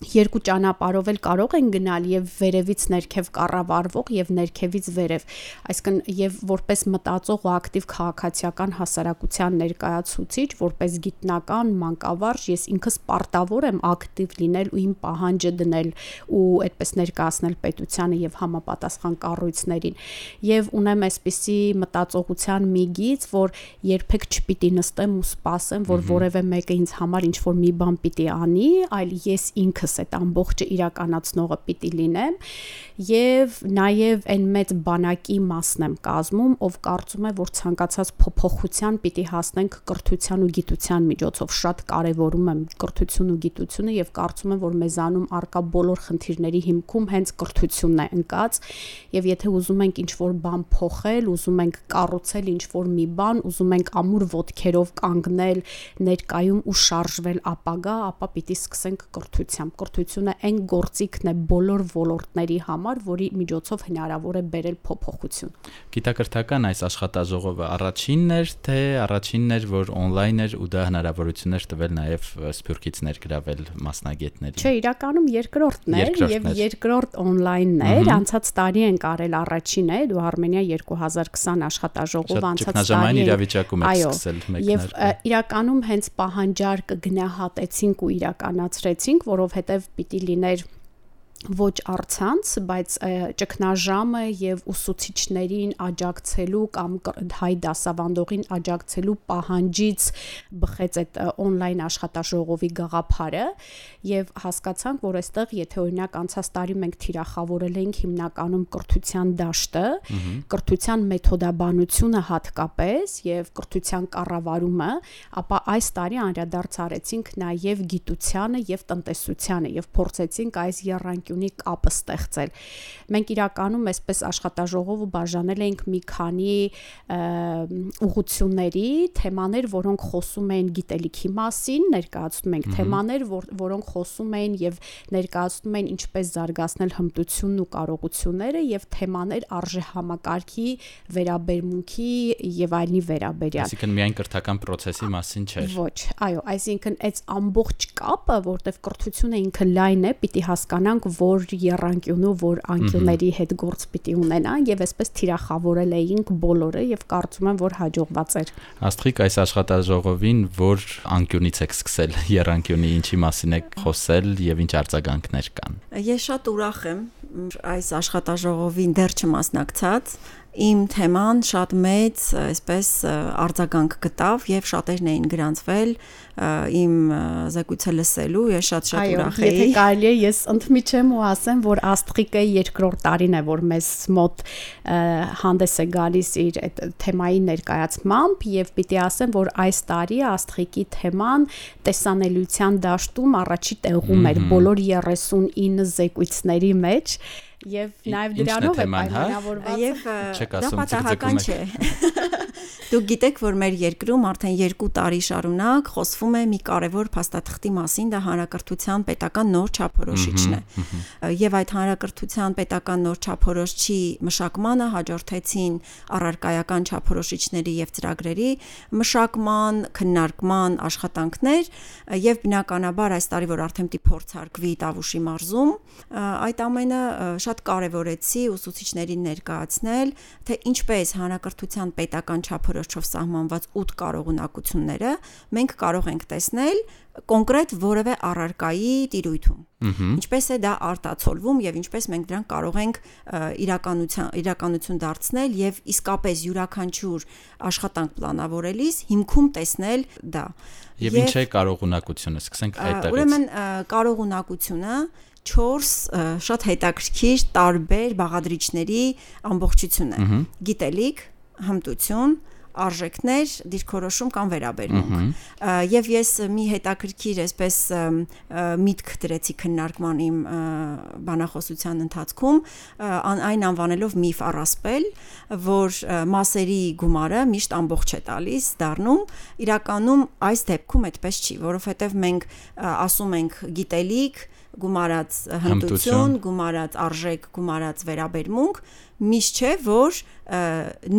երկու 0.00 0.40
ճանապարհով 0.48 1.08
էլ 1.12 1.18
կարող 1.24 1.54
են 1.58 1.66
գնալ 1.74 2.06
եւ 2.08 2.28
վերևից 2.40 2.84
ներքև 2.94 3.26
կառավարվող 3.36 4.12
եւ 4.16 4.30
ներքևից 4.38 4.86
վերև 4.96 5.26
այսինքն 5.70 5.98
եւ 6.20 6.38
որպես 6.50 6.84
մտածող 6.94 7.44
ու 7.44 7.50
ակտիվ 7.52 7.86
քաղաքացիական 7.92 8.72
հասարակության 8.80 9.58
ներկայացուցիչ 9.60 10.48
որպես 10.60 10.96
գիտնական 11.04 11.72
մանկավարժ 11.82 12.46
ես 12.50 12.64
ինքս 12.74 12.96
պարտավոր 13.10 13.66
եմ 13.70 13.82
ակտիվ 13.90 14.36
լինել 14.40 14.72
ու 14.72 14.80
իմ 14.80 14.94
պահանջը 15.04 15.52
դնել 15.60 15.92
ու 16.40 16.48
այդպես 16.64 16.94
ներկայացնել 17.00 17.56
պետությանը 17.60 18.20
եւ 18.24 18.40
համապատասխան 18.40 19.14
կառույցներին 19.20 20.00
եւ 20.48 20.72
ունեմ 20.80 21.06
այսպիսի 21.10 21.58
մտածողության 21.84 22.68
մի 22.72 22.84
գիծ 23.00 23.28
որ 23.36 23.54
երբեք 23.90 24.26
չպիտի 24.30 24.72
նստեմ 24.80 25.20
ու 25.20 25.26
սպասեմ 25.28 25.86
որ 25.90 26.04
որևէ 26.10 26.44
մեկը 26.50 26.76
ինձ 26.80 26.96
համար 27.00 27.28
ինչ 27.30 27.36
որ 27.44 27.60
մի 27.60 27.72
բան 27.80 28.00
պիտի 28.00 28.26
անի 28.30 28.68
այլ 29.00 29.14
ես 29.28 29.46
ինքս 29.60 29.89
ես 29.90 29.96
այդ 30.04 30.16
ամբողջը 30.20 30.66
իրականացնողը 30.78 31.58
պիտի 31.66 31.90
լինեմ 32.00 32.36
եւ 33.10 33.54
նաեւ 33.80 34.26
այն 34.30 34.42
մեծ 34.54 34.72
բանակի 34.86 35.36
մասն 35.50 35.84
եմ 35.86 35.94
կազմում, 36.04 36.54
ով 36.66 36.74
կարծում 36.84 37.26
է, 37.30 37.32
որ 37.40 37.52
ցանկացած 37.58 38.10
փոփոխության 38.20 38.98
պիտի 39.04 39.24
հասնենք 39.30 39.78
կրթության 39.90 40.44
ու 40.44 40.50
գիտության 40.58 41.06
միջոցով։ 41.10 41.54
Շատ 41.60 41.82
կարեւորում 41.90 42.50
եմ 42.52 42.60
կրթություն 42.84 43.30
ու 43.30 43.38
գիտությունը 43.44 43.94
եւ 43.96 44.12
կարծում 44.20 44.54
եմ, 44.54 44.60
որ 44.60 44.76
մեզանում 44.80 45.26
արկա 45.40 45.62
բոլոր 45.76 46.02
խնդիրների 46.06 46.60
հիմքում 46.68 47.08
հենց 47.14 47.32
կրթությունն 47.40 48.00
է 48.04 48.06
ընկած 48.20 48.60
եւ 49.16 49.30
եթե 49.30 49.54
ուզում 49.60 49.82
ենք 49.86 50.02
ինչ-որ 50.04 50.36
բան 50.44 50.62
փոխել, 50.76 51.30
ուզում 51.34 51.62
ենք 51.64 51.80
կառուցել 51.94 52.52
ինչ-որ 52.54 52.92
մի 53.00 53.06
բան, 53.20 53.42
ուզում 53.50 53.74
ենք 53.80 53.92
ամուր 54.00 54.24
ոդքերով 54.36 54.92
կանգնել 55.00 55.62
ներկայում 56.10 56.60
ու 56.70 56.76
շարժվել 56.84 57.40
ապագա, 57.50 57.96
ապա 58.10 58.30
պիտի 58.36 58.56
սկսենք 58.60 59.06
կրթությամբ 59.16 59.79
կրթությունը 59.80 60.34
այն 60.46 60.58
գործիքն 60.70 61.30
է 61.30 61.34
բոլոր 61.50 61.84
ոլորտների 61.94 62.58
համար, 62.66 63.00
որի 63.10 63.28
միջոցով 63.40 63.84
հնարավոր 63.90 64.38
է 64.40 64.42
բերել 64.54 64.76
փոփոխություն։ 64.86 65.54
Գիտակրթական 65.96 66.68
այս 66.70 66.82
աշխատաժողովը 66.90 67.66
առաջինն 67.70 68.34
էր, 68.36 68.52
թե 68.70 68.78
առաջինն 69.04 69.56
էր, 69.56 69.66
որ 69.70 69.92
on-line 70.00 70.44
էր 70.44 70.56
ու 70.60 70.68
դա 70.70 70.84
հնարավորություն 70.90 71.56
էր 71.58 71.66
տվել 71.70 71.94
նաև 72.00 72.28
Սփյուռքից 72.60 73.00
ներգրավել 73.10 73.62
մասնագետներին։ 73.86 74.60
Չէ, 74.60 74.72
իրականում 74.80 75.26
երկրորդն 75.34 75.98
էր 76.00 76.22
եւ 76.30 76.48
երկրորդ 76.60 77.18
on-line-ն 77.20 77.84
էր, 77.90 78.10
անցած 78.20 78.50
տարի 78.60 78.84
են 78.90 78.98
կարել 79.00 79.36
առաջինը, 79.40 79.98
դու 80.10 80.20
Արմենիա 80.30 80.62
2020 80.70 81.64
աշխատաժողով 81.70 82.46
անցած 82.50 82.80
տարի։ 82.90 83.24
իրավիճակում 83.24 83.84
եք 83.90 84.00
սկսել 84.00 84.40
մեկնարկել։ 84.54 84.68
Եվ 84.70 85.28
իրականում 85.30 85.80
հենց 85.90 86.10
պահանջարկը 86.20 86.96
գնահատեցինք 87.06 88.04
ու 88.04 88.10
իրականացրեցինք, 88.20 89.26
որովհետեւ 89.30 89.69
որովհետև 89.70 89.86
պիտի 89.98 90.20
լիներ 90.26 90.62
ոչ 91.48 91.76
արցանց, 91.88 92.48
բայց 92.68 92.94
ճգնաժամը 93.40 94.22
եւ 94.40 94.58
ուսուցիչներին 94.70 95.70
աջակցելու 95.80 96.64
կամ 96.76 96.96
հայ 97.40 97.52
դասավանդողին 97.64 98.42
աջակցելու 98.56 99.14
պահանջից 99.30 100.08
բխեց 100.64 100.98
այդ 101.00 101.20
on-line 101.40 101.80
աշխատաժողովի 101.86 102.70
գաղափարը 102.80 103.46
եւ 104.10 104.34
հասկացանք, 104.44 105.00
որ 105.06 105.18
այստեղ 105.20 105.54
եթե 105.60 105.80
օրինակ 105.80 106.18
անցած 106.20 106.50
տարի 106.60 106.76
մենք 106.84 106.98
թիրախավորել 107.04 107.80
էինք 107.80 108.00
հիմնականում 108.04 108.64
կրթության 108.76 109.32
դաշտը, 109.40 109.86
կրթության 110.52 111.06
մեթոդաբանությունը 111.14 112.22
հատկապես 112.30 113.16
եւ 113.30 113.50
կրթության 113.60 114.08
կառավարումը, 114.16 114.90
ապա 115.40 115.62
այս 115.74 115.90
տարի 116.00 116.20
անդրադարձ 116.26 116.80
արեցինք 116.84 117.32
նաեւ 117.40 117.84
գիտությանը 117.94 118.64
եւ 118.70 118.86
տնտեսությանը 118.90 119.74
եւ 119.80 119.90
փորձեցինք 120.00 120.60
այս 120.60 120.82
երրանք 120.90 121.29
անկյունի 121.30 121.50
կապը 121.60 121.90
ստեղծել։ 121.94 122.50
Մենք 123.14 123.30
իրականում 123.34 123.88
այսպես 123.90 124.20
աշխատաժողովը 124.30 125.06
բաժանել 125.14 125.62
էինք 125.66 125.82
մի 125.90 126.00
քանի 126.10 126.56
ուղությունների, 128.06 128.90
թեմաներ, 129.20 129.68
որոնք 129.74 130.04
խոսում 130.10 130.52
էին 130.54 130.70
գիտելիքի 130.78 131.30
մասին, 131.38 131.86
ներկայացնում 131.94 132.56
ենք 132.60 132.68
թեմաներ, 132.76 133.24
որ, 133.30 133.48
որոնք 133.60 133.90
խոսում 133.90 134.36
էին 134.40 134.54
եւ 134.60 134.80
ներկայացնում 135.16 135.78
էին 135.80 135.90
ինչպես 135.90 136.32
զարգացնել 136.34 136.94
հմտությունն 137.00 137.60
ու 137.60 137.68
կարողությունները 137.74 138.62
եւ 138.70 138.86
թեմաներ 138.96 139.46
արժե 139.60 139.84
համակարգի 139.90 140.68
վերաբերմունքի 141.20 142.10
եւ 142.60 142.76
այլնի 142.80 143.02
վերաբերյալ։ 143.10 143.70
Այսինքն 143.70 143.94
միայն 144.00 144.16
կրթական 144.20 144.60
process-ի 144.64 145.10
մասին 145.10 145.48
չէր։ 145.50 145.74
Ոչ, 145.80 145.98
այո, 146.30 146.44
այսինքն 146.54 146.98
այդ 147.10 147.20
ամբողջ 147.40 147.86
կապը, 148.00 148.38
որտեվ 148.50 148.80
կրթությունը 148.86 149.40
ինքը 149.40 149.66
լայն 149.70 150.06
է, 150.10 150.12
պիտի 150.20 150.42
հասկանանք, 150.46 151.08
որ 151.20 151.46
երանկյունու, 151.64 152.32
որ 152.40 152.60
անկյունների 152.74 153.30
հետ 153.38 153.54
գործ 153.60 153.86
պիտի 153.92 154.14
ունենան 154.20 154.66
եւ 154.70 154.84
այսպես 154.86 155.12
թիրախավորել 155.20 155.94
էինք 156.00 156.32
բոլորը 156.44 156.84
եւ 156.90 157.04
կարծում 157.12 157.50
եմ, 157.50 157.60
որ 157.60 157.76
հաջողված 157.80 158.36
էր։ 158.40 158.52
Աստղիկ 158.90 159.22
այս 159.26 159.38
աշխատաժողովին 159.44 160.42
որ 160.60 160.86
անկյունից 161.20 161.62
եք 161.66 161.76
սկսել 161.76 162.18
երանկյունի 162.40 162.92
ինչի 163.00 163.20
մասին 163.24 163.56
եք 163.60 163.80
խոսել 163.84 164.28
եւ 164.50 164.64
ինչ 164.64 164.72
արձագանքներ 164.80 165.50
կան։ 165.60 165.80
Ես 166.10 166.28
շատ 166.30 166.50
ուրախ 166.50 166.80
եմ 166.90 167.00
այս 167.70 167.88
աշխատաժողովին 168.00 168.94
դեռ 168.98 169.12
չմասնակցած 169.20 170.14
իմ 170.50 170.80
թեման 170.90 171.44
շատ 171.46 171.72
մեծ, 171.78 172.22
այսպես 172.40 172.88
արձագանք 173.38 173.92
գտավ 174.02 174.46
եւ 174.50 174.66
շատերն 174.70 175.10
էին 175.12 175.26
գրանցվել 175.30 175.92
իմ 176.80 176.94
զեկույցը 177.54 177.92
լսելու, 177.94 178.42
ես 178.54 178.70
շատ-շատ 178.70 179.12
ուրախ 179.14 179.38
էի։ 179.38 179.50
Եթե 179.50 179.66
կարելի 179.76 180.08
է, 180.10 180.12
ես 180.24 180.40
ընդմիջեմ 180.54 181.12
ու 181.14 181.22
ասեմ, 181.30 181.60
որ 181.66 181.82
Աստղիկը 181.90 182.42
երկրորդ 182.46 183.02
տարին 183.04 183.36
է, 183.36 183.42
որ 183.50 183.62
մեզ 183.70 183.90
մոտ 184.16 184.44
հանդես 185.42 185.74
է 185.84 185.86
գալիս 185.96 186.30
իր 186.42 186.60
այդ 186.66 186.82
թեմայի 187.04 187.42
ներկայացմամբ 187.50 188.46
եւ 188.54 188.72
պիտի 188.80 189.00
ասեմ, 189.04 189.34
որ 189.36 189.52
այս 189.66 189.82
տարի 189.90 190.22
Աստղիկի 190.30 190.86
թեման 190.96 191.46
տեսանելիության 191.86 192.80
դաշտում 192.88 193.38
առաջի 193.44 193.78
տեղում 193.86 194.26
էր 194.32 194.42
բոլոր 194.50 194.82
39 194.88 195.86
զեկույցների 195.94 196.74
մեջ 196.80 197.20
եւ 197.68 197.90
նաեւ 198.14 198.36
դրանով 198.40 198.78
է 198.80 198.86
հա? 198.86 198.92
պայմանավորված 198.94 199.80
եւ 199.84 200.04
դա 200.54 200.70
պատահական 200.80 201.40
չէ 201.44 201.58
Դուք 202.90 203.04
գիտեք, 203.06 203.36
որ 203.38 203.54
մեր 203.54 203.74
երկրում 203.78 204.24
արդեն 204.26 204.54
2 204.58 204.86
տարի 204.96 205.18
շարունակ 205.22 205.88
խոսվում 205.94 206.32
է 206.34 206.40
մի 206.50 206.58
կարևոր 206.66 207.10
փաստաթղթի 207.14 207.70
մասին, 207.76 208.08
դա 208.10 208.20
հանրակրթության 208.24 209.04
պետական 209.06 209.52
նոր 209.54 209.70
չափորոշիչն 209.78 210.56
է։ 210.56 210.60
Եվ 211.38 211.56
այդ 211.60 211.74
հանրակրթության 211.76 212.56
պետական 212.58 213.04
նոր 213.06 213.20
չափորոշչի 213.30 213.98
մշակմանը 214.26 214.88
հաջորդեցին 214.90 215.76
առարկայական 216.18 216.88
չափորոշիչների 216.90 217.74
եւ 217.78 217.94
ծրագրերի 217.94 218.50
մշակման, 218.98 219.80
քննարկման 220.00 220.80
աշխատանքներ 220.90 221.70
եւ 222.26 222.42
բնականաբար 222.42 223.16
այս 223.20 223.30
տարի 223.30 223.50
որ 223.54 223.64
արդեն 223.70 223.90
պիտի 223.94 224.02
փորձարկվի 224.10 224.72
Տավուշի 224.82 225.22
մարզում, 225.30 225.72
այդ 226.50 226.66
ամենը 226.66 227.00
շատ 227.46 227.64
կարևորեցի 227.70 228.44
ուսուցիչներին 228.50 229.24
ներկայացնել, 229.30 230.14
թե 230.50 230.60
ինչպես 230.74 231.16
հանրակրթության 231.20 231.94
պետական 232.00 232.46
չափորոշիչ 232.50 232.79
օրենքով 232.80 233.06
սահմանված 233.10 233.66
8 233.76 233.94
կարողունակությունները 234.00 235.12
մենք 235.56 235.72
կարող 235.80 236.10
ենք 236.10 236.24
տեսնել 236.30 236.78
կոնկրետ 237.30 237.72
որևէ 237.82 238.14
առարկայի 238.24 238.92
տիրույթում։ 239.12 239.60
Ինչպես 240.20 240.46
է 240.54 240.58
դա 240.62 240.72
արտացոլվում 240.88 241.62
եւ 241.64 241.78
ինչպես 241.80 242.06
մենք 242.12 242.28
դրան 242.30 242.44
կարող 242.52 242.76
ենք 242.80 243.00
իրականության 243.64 244.28
իրականություն 244.40 245.00
դարձնել 245.04 245.56
եւ 245.60 245.80
իսկապես 245.94 246.44
յուրաքանչյուր 246.46 247.26
աշխատանք 247.70 248.14
պլանավորելիս 248.20 249.00
հիմքում 249.10 249.48
տեսնել 249.58 250.06
դա։ 250.36 250.44
Եվ 251.00 251.18
ինչ 251.20 251.32
է 251.40 251.44
կարողունակությունը, 251.50 252.44
սկսենք 252.44 252.80
այդտեղից։ 252.84 253.16
Ուրեմն 253.16 253.44
կարողունակությունը 253.90 254.94
4 255.50 256.40
շատ 256.44 256.66
հետաքրքիր 256.68 257.44
տարբեր 257.56 258.14
բաղադրիչների 258.20 259.04
ամբողջություն 259.50 260.10
է։ 260.12 260.26
Գիտելիք, 260.68 261.22
հմտություն, 261.70 262.34
արժեքներ, 262.84 263.54
դիրքորոշում 263.72 264.30
կամ 264.34 264.50
վերաբերմունք։ 264.54 265.40
Եվ 265.90 266.10
ես 266.14 266.30
մի 266.54 266.64
հետաքրքիր 266.70 267.40
այսպես 267.44 267.78
միտք 268.84 269.12
դրեցի 269.24 269.56
քննարկման 269.64 270.22
իմ 270.26 270.38
բանախոսության 271.30 272.04
ընթացքում, 272.06 272.62
այն 273.50 273.66
անվանելով 273.70 274.16
միֆ 274.24 274.44
առասպել, 274.50 275.08
որ 275.66 276.00
մասերի 276.30 276.80
գումարը 277.00 277.42
միշտ 277.50 277.76
ամբողջ 277.80 278.14
է 278.16 278.22
տալիս, 278.30 278.70
դառնում, 278.80 279.22
իրականում 279.66 280.24
այս 280.50 280.64
դեպքում 280.70 281.06
այդպես 281.10 281.42
չի, 281.44 281.58
որովհետև 281.66 282.16
մենք 282.24 282.48
ասում 282.90 283.36
ենք 283.40 283.60
գիտելիք, 283.80 284.42
գումարած 284.80 285.38
հմտություն, 285.64 286.34
գումարած 286.44 286.98
արժեք, 287.04 287.48
գումարած 287.56 288.04
վերաբերմունք, 288.06 288.82
միշտ 289.30 289.60
չէ, 289.60 289.72
որ 289.86 290.20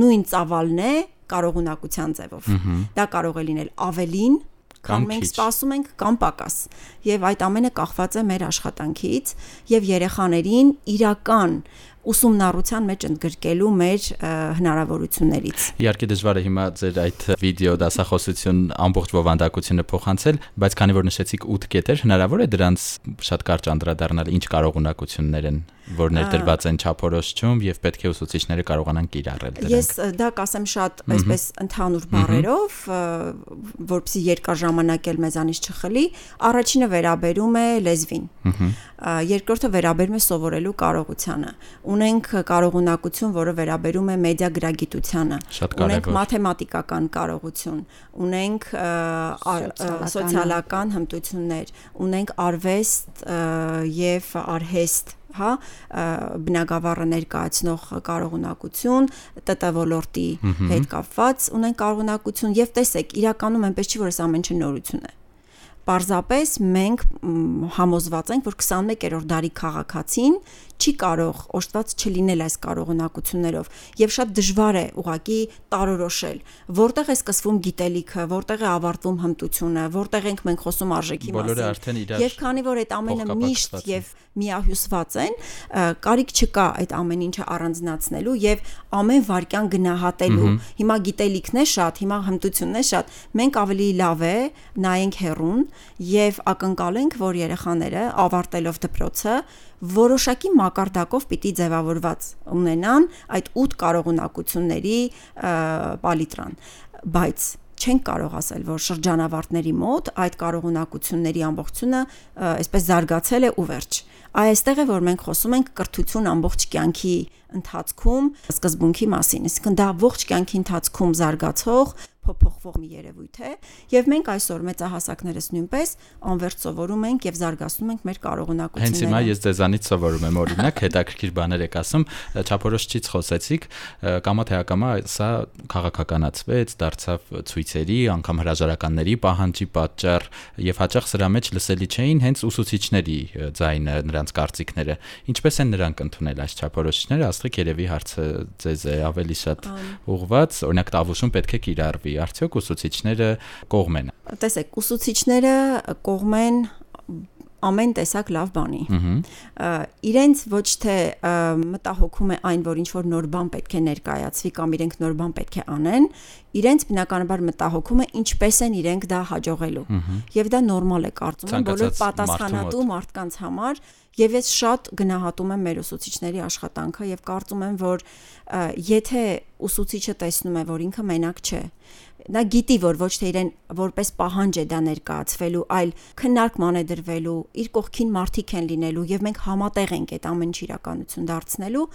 նույն 0.01 0.23
ծավալն 0.31 0.79
է 0.87 0.93
կարողունակության 1.31 2.15
ձևով։ 2.19 2.49
Դա 2.97 3.05
կարող 3.15 3.39
է 3.41 3.43
լինել 3.51 3.69
ավելին, 3.87 4.35
քան 4.81 5.03
մենք 5.11 5.25
սպասում 5.29 5.73
ենք 5.77 5.89
կամ 6.01 6.15
պակաս։ 6.21 6.55
Եվ 7.07 7.27
այդ 7.31 7.45
ամենը 7.47 7.71
կախված 7.81 8.17
է 8.17 8.23
մեր 8.31 8.43
աշխատանքից 8.51 9.33
եւ 9.71 9.87
երեխաներին 9.91 10.75
իրական 10.95 11.55
ուսումնառության 12.01 12.87
մեջ 12.89 13.03
ընդգրկելու 13.11 13.71
մեր 13.77 14.05
հնարավորություններից։ 14.57 15.65
Իհարկե 15.85 16.07
դժվար 16.11 16.39
է 16.39 16.43
հիմա 16.47 16.65
ձեր 16.81 16.99
այդ 17.03 17.25
վիդեո 17.41 17.75
դասախոսություն 17.81 18.61
ամբողջ 18.87 19.13
ովանդակությունը 19.21 19.85
փոխանցել, 19.91 20.39
բայց 20.65 20.77
քանի 20.81 20.97
որ 20.97 21.07
նշեցիք 21.11 21.45
8 21.57 21.69
կետեր, 21.75 22.01
հնարավոր 22.05 22.41
է 22.41 22.49
դրանց 22.55 22.87
շատ 23.29 23.45
կարճ 23.51 23.69
անդրադառնալ 23.75 24.33
ինչ 24.33 24.43
կարողունակություններ 24.55 25.49
են 25.51 25.61
որ 25.97 26.13
ներդրված 26.15 26.65
են 26.69 26.77
չափորոշչում 26.79 27.61
եւ 27.65 27.79
պետք 27.83 28.03
է 28.05 28.09
ուսուցիչները 28.11 28.63
կարողանան 28.69 29.07
կիրառել 29.11 29.55
դրանք։ 29.57 29.73
Ես 29.73 29.89
դա 30.19 30.27
կասեմ 30.37 30.67
շատ 30.71 31.01
այսպես 31.15 31.45
ընդհանուր 31.65 32.05
բառերով, 32.11 32.77
որպեսզի 33.91 34.21
երկար 34.29 34.61
ժամանակ 34.61 35.09
էլ 35.11 35.21
մեզանից 35.25 35.61
չխլի, 35.67 36.05
առաջինը 36.51 36.90
վերաբերում 36.93 37.57
է 37.61 37.65
լեզվին։ 37.87 38.25
Երկրորդը 39.31 39.69
վերաբերում 39.75 40.17
է 40.17 40.21
սովորելու 40.25 40.73
կարողությանը։ 40.81 41.53
Ունենք 41.95 42.27
կարողունակություն, 42.51 43.31
որը 43.37 43.53
վերաբերում 43.61 44.11
է 44.13 44.17
մեդիա 44.25 44.49
գրագիտությանը։ 44.57 45.39
Ունենք 45.85 46.11
մաթեմատիկական 46.17 47.07
կարողություն, 47.15 47.79
ունենք 48.27 48.67
սոցիալական 50.15 50.93
հմտություններ, 50.97 51.73
ունենք 52.05 52.35
արվեստ 52.45 53.25
եւ 54.01 54.29
արհեստ 54.41 55.17
հա 55.37 55.51
բնագավառը 56.47 57.07
ներկայացնող 57.11 57.87
կարողունակություն 58.07 59.09
ՏՏ 59.53 59.71
ոլորտի 59.77 60.27
հետ 60.73 60.89
կապված 60.91 61.47
ունեն 61.59 61.79
կարողունակություն 61.81 62.59
եւ 62.59 62.75
տեսեք 62.79 63.17
իրականում 63.23 63.67
այնպես 63.71 63.91
չի 63.91 64.03
որ 64.03 64.11
այս 64.11 64.21
ամեն 64.27 64.43
ինչը 64.43 64.59
նորություն 64.61 65.07
է 65.07 65.13
Պարզապես 65.89 66.51
մենք 66.61 67.05
համոզված 67.77 68.33
ենք, 68.35 68.45
որ 68.47 68.57
21-րդ 68.61 69.29
դարի 69.31 69.51
քաղաքացին 69.61 70.35
չի 70.81 70.93
կարող 71.01 71.41
օժտված 71.61 71.93
չլինել 72.01 72.43
այս 72.47 72.55
կարողունակություններով 72.65 73.69
եւ 74.01 74.13
շատ 74.17 74.33
դժվար 74.41 74.79
է 74.81 74.85
ուղակի 75.01 75.39
տարորոշել 75.75 76.37
որտեղ 76.81 77.11
է 77.11 77.15
սկսվում 77.17 77.61
գիտելիքը, 77.67 78.25
որտեղ 78.31 78.61
է 78.65 78.67
ավարտվում 78.71 79.17
հմտությունը, 79.21 79.85
որտեղ 79.95 80.27
ենք 80.31 80.43
մենք 80.47 80.65
խոսում 80.65 80.93
արժեքի 80.97 81.35
մասին։ 81.37 82.01
Եվ 82.21 82.35
քանի 82.41 82.65
որ 82.67 82.81
այդ 82.81 82.95
ամենը 82.97 83.37
միշտ 83.41 83.77
եւ 83.91 84.11
միահյուսված 84.41 85.15
են, 85.21 85.33
կարիք 86.05 86.29
չկա 86.31 86.65
այդ 86.81 86.93
ամեն 86.95 87.23
ինչը 87.27 87.47
առանձնացնելու 87.55 88.35
եւ 88.41 88.61
ամեն 89.01 89.25
վարքյան 89.27 89.71
գնահատելու։ 89.75 90.51
Հիմա 90.79 90.97
գիտելիքն 91.07 91.59
է 91.61 91.65
շատ, 91.71 91.99
հիմա 92.05 92.19
հմտությունն 92.27 92.79
է 92.79 92.83
շատ։ 92.91 93.17
Մենք 93.41 93.59
ավելի 93.61 93.89
լավ 94.01 94.23
է 94.31 94.37
նայենք 94.87 95.19
հերուն 95.21 95.65
եւ 96.11 96.39
ակնկալենք, 96.51 97.19
որ 97.21 97.41
երեխաները 97.41 98.05
ավարտելով 98.23 98.81
դպրոցը 98.87 99.35
որոշակի 99.81 100.53
մակարդակով 100.61 101.25
պիտի 101.31 101.51
ձևավորված 101.61 102.29
ունենան 102.57 103.09
այդ 103.37 103.51
8 103.65 103.75
կարողունակությունների 103.81 104.99
պալիտրան 106.05 106.55
բայց 107.17 107.49
չենք 107.81 108.03
կարող 108.05 108.33
ասել, 108.37 108.63
որ 108.67 108.81
շրջանավարտների 108.85 109.71
մոտ 109.81 110.09
այդ 110.21 110.35
կարողունակությունների 110.41 111.43
ամբողջությունը 111.47 112.01
այսպես 112.51 112.83
զարգացել 112.91 113.47
է 113.47 113.51
ու 113.57 113.65
վերջ։ 113.71 113.99
Այստեղ 114.41 114.81
է 114.81 114.85
որ 114.91 115.05
մենք 115.07 115.23
խոսում 115.27 115.55
ենք 115.57 115.71
կրթություն 115.81 116.29
ամբողջ 116.31 116.65
կյանքի 116.75 117.15
ընթացքում 117.57 118.27
սկզբունքի 118.53 119.07
մասին, 119.11 119.49
այսինքն 119.49 119.77
դա 119.81 119.87
ողջ 120.05 120.25
կյանքի 120.29 120.59
ընթացքում 120.61 121.15
զարգացող 121.21 121.95
փոփոխվող 122.31 122.75
մի 122.81 122.89
երևույթ 122.91 123.39
է 123.41 123.51
եւ 123.91 124.09
մենք 124.11 124.31
այսօր 124.31 124.65
մեծահասակներս 124.71 125.47
նույնպես 125.51 125.93
անվերջ 126.31 126.65
սովորում 126.65 127.05
ենք 127.11 127.27
եւ 127.27 127.39
զարգացնում 127.41 127.91
ենք 127.91 128.05
մեր 128.07 128.19
կարողունակությունները։ 128.25 128.91
Հենց 128.91 129.03
հիմա 129.05 129.21
ես 129.31 129.41
ձեզանից 129.45 129.89
սովորում 129.91 130.25
եմ 130.31 130.39
օրինակ 130.41 130.81
հետաքրքիր 130.85 131.31
բաներ 131.41 131.63
եք 131.65 131.75
ասում, 131.81 132.05
չափորոշչից 132.41 133.09
խոսեցիք, 133.11 133.67
կամա 134.25 134.43
թե 134.51 134.55
ակամա 134.61 134.91
սա 135.11 135.29
քաղաքականացվեց, 135.71 136.75
դարձավ 136.81 137.31
ցույցերի, 137.51 137.99
անգամ 138.15 138.41
հրաժարականների 138.41 139.15
պահանջի 139.25 139.67
պատճառ 139.75 140.27
եւ 140.71 140.81
հաճախ 140.81 141.09
սրա 141.11 141.29
մեջ 141.35 141.51
լսելի 141.57 141.87
չէին 141.91 142.21
հենց 142.25 142.43
ուսուցիչների 142.51 143.19
ձայնը, 143.57 143.95
նրանց 144.11 144.33
կարծիքները։ 144.37 144.95
Ինչպես 145.31 145.59
են 145.61 145.71
նրանք 145.75 146.03
ընդունել 146.05 146.41
այս 146.45 146.55
չափորոշիչները, 146.61 147.27
աստղիկ 147.31 147.59
երևի 147.61 147.87
հարցը 147.91 148.25
ձեզ 148.61 148.85
է 148.91 148.95
ավելի 149.11 149.37
շատ 149.41 149.69
ուղված, 150.11 150.59
օրինակ 150.71 150.91
տավուշում 150.95 151.33
պետք 151.35 151.51
է 151.51 151.59
կիրառվի 151.67 152.13
արդյոք 152.27 152.57
ուսուցիչները 152.61 153.29
կողմ 153.73 153.99
են։ 154.01 154.13
Տեսեք, 154.41 154.79
ուսուցիչները 154.81 155.55
կողմ 156.07 156.37
են 156.41 156.63
ամեն 157.61 157.93
տեսակ 157.97 158.31
լավ 158.33 158.51
բանի։ 158.55 158.81
Իրենց 160.11 160.43
ոչ 160.51 160.67
թե 160.81 160.95
մտահոգում 161.61 162.33
է 162.33 162.37
այն, 162.51 162.63
որ 162.65 162.81
ինչ 162.81 162.89
որ 162.95 163.09
նոր 163.11 163.27
բան 163.35 163.51
պետք 163.55 163.75
է 163.77 163.81
ներկայացվի 163.87 164.51
կամ 164.57 164.75
իրենք 164.77 164.97
նոր 165.03 165.15
բան 165.21 165.35
պետք 165.37 165.57
է 165.61 165.65
անեն, 165.75 166.07
իրենց 166.61 166.85
բնականաբար 166.89 167.45
մտահոգում 167.51 168.01
է 168.01 168.07
ինչպես 168.21 168.61
են 168.65 168.77
իրենք 168.81 169.07
դա 169.11 169.21
հաջողելու։ 169.31 169.85
Եվ 170.41 170.51
դա 170.55 170.61
նորմալ 170.71 171.05
է 171.05 171.13
կարծում 171.21 171.55
եմ 171.57 171.67
բոլոր 171.69 171.93
պատասխանատու 172.01 172.85
մարդկանց 172.91 173.41
համար, 173.45 173.83
Եվ 174.19 174.33
ես 174.35 174.47
շատ 174.51 174.87
գնահատում 174.99 175.51
եմ 175.55 175.61
մեր 175.65 175.77
ուսուցիչների 175.85 176.41
աշխատանքը 176.43 177.05
եւ 177.13 177.21
կարծում 177.29 177.61
եմ, 177.67 177.75
որ 177.79 178.01
եթե 178.91 179.21
ուսուցիչը 179.67 180.15
տեսնում 180.23 180.57
է, 180.59 180.63
որ 180.67 180.83
ինքը 180.87 181.05
մենակ 181.11 181.39
չէ, 181.47 181.61
նա 182.29 182.41
գիտի, 182.53 182.77
որ 182.83 182.99
ոչ 183.01 183.11
թե 183.21 183.29
իրեն 183.31 183.49
որպես 183.79 184.11
պահանջ 184.21 184.59
է 184.61 184.65
դա 184.71 184.79
ներկայացվելու, 184.87 185.63
այլ 185.77 185.93
քննարկման 186.21 186.79
է 186.81 186.83
դրվելու, 186.91 187.35
իր 187.61 187.69
կողքին 187.77 188.13
մարդիկ 188.15 188.53
են 188.61 188.69
լինելու 188.71 189.05
եւ 189.11 189.25
մենք 189.27 189.41
համատեղ 189.47 189.93
ենք 189.97 190.13
այդ 190.17 190.27
ամեն 190.31 190.51
ինչ 190.51 190.57
իրականություն 190.67 191.29
դարձնելու, 191.31 191.85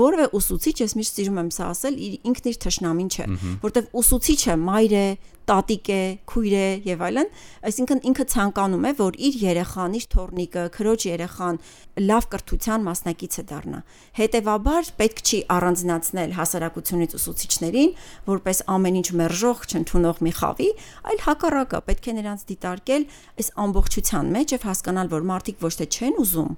որովե 0.00 0.26
ուսուցիչ, 0.40 0.76
ես 0.80 0.96
միշտ 1.00 1.20
սիրում 1.20 1.40
եմ 1.40 1.50
սա 1.54 1.68
ասել, 1.70 2.00
ինքն 2.30 2.50
իր 2.50 2.58
թշնամին 2.66 3.10
չէ, 3.10 3.26
որտեվ 3.64 3.92
ուսուցիչը 4.00 4.56
մայր 4.60 4.96
է, 5.00 5.06
տատիկ 5.48 5.88
է, 5.90 6.02
քույր 6.30 6.54
է 6.60 6.66
եւ 6.86 7.04
այլն, 7.06 7.30
այսինքն 7.70 8.00
ինքը 8.10 8.24
ցանկանում 8.32 8.84
է, 8.86 8.92
որ 9.00 9.16
իր 9.28 9.38
երեխան, 9.40 9.94
իր 9.98 10.06
թորնիկը, 10.14 10.64
քրոջ 10.76 11.06
երեխան 11.10 11.60
լավ 12.00 12.26
կրթության 12.34 12.84
մասնակիցը 12.86 13.44
դառնա։ 13.50 13.80
Հետևաբար 14.20 14.90
պետք 15.00 15.22
չի 15.30 15.40
առանձնացնել 15.56 16.34
հասարակությունից 16.38 17.16
ուսուցիչներին, 17.18 17.90
որպես 18.30 18.62
ամեն 18.76 19.00
ինչ 19.00 19.08
մերժող, 19.20 19.64
չընդունող 19.70 20.22
մի 20.26 20.32
խավի, 20.40 20.70
այլ 21.10 21.24
հակառակը 21.26 21.82
պետք 21.90 22.10
է 22.10 22.14
նրանց 22.20 22.46
դիտարկել 22.50 23.06
այս 23.40 23.50
ամբողջության 23.64 24.32
մեջ 24.36 24.54
եւ 24.54 24.66
հասկանալ, 24.70 25.10
որ 25.10 25.26
մարդիկ 25.30 25.64
ոչ 25.66 25.74
թե 25.80 25.86
չեն 25.90 26.20
ուզում, 26.24 26.54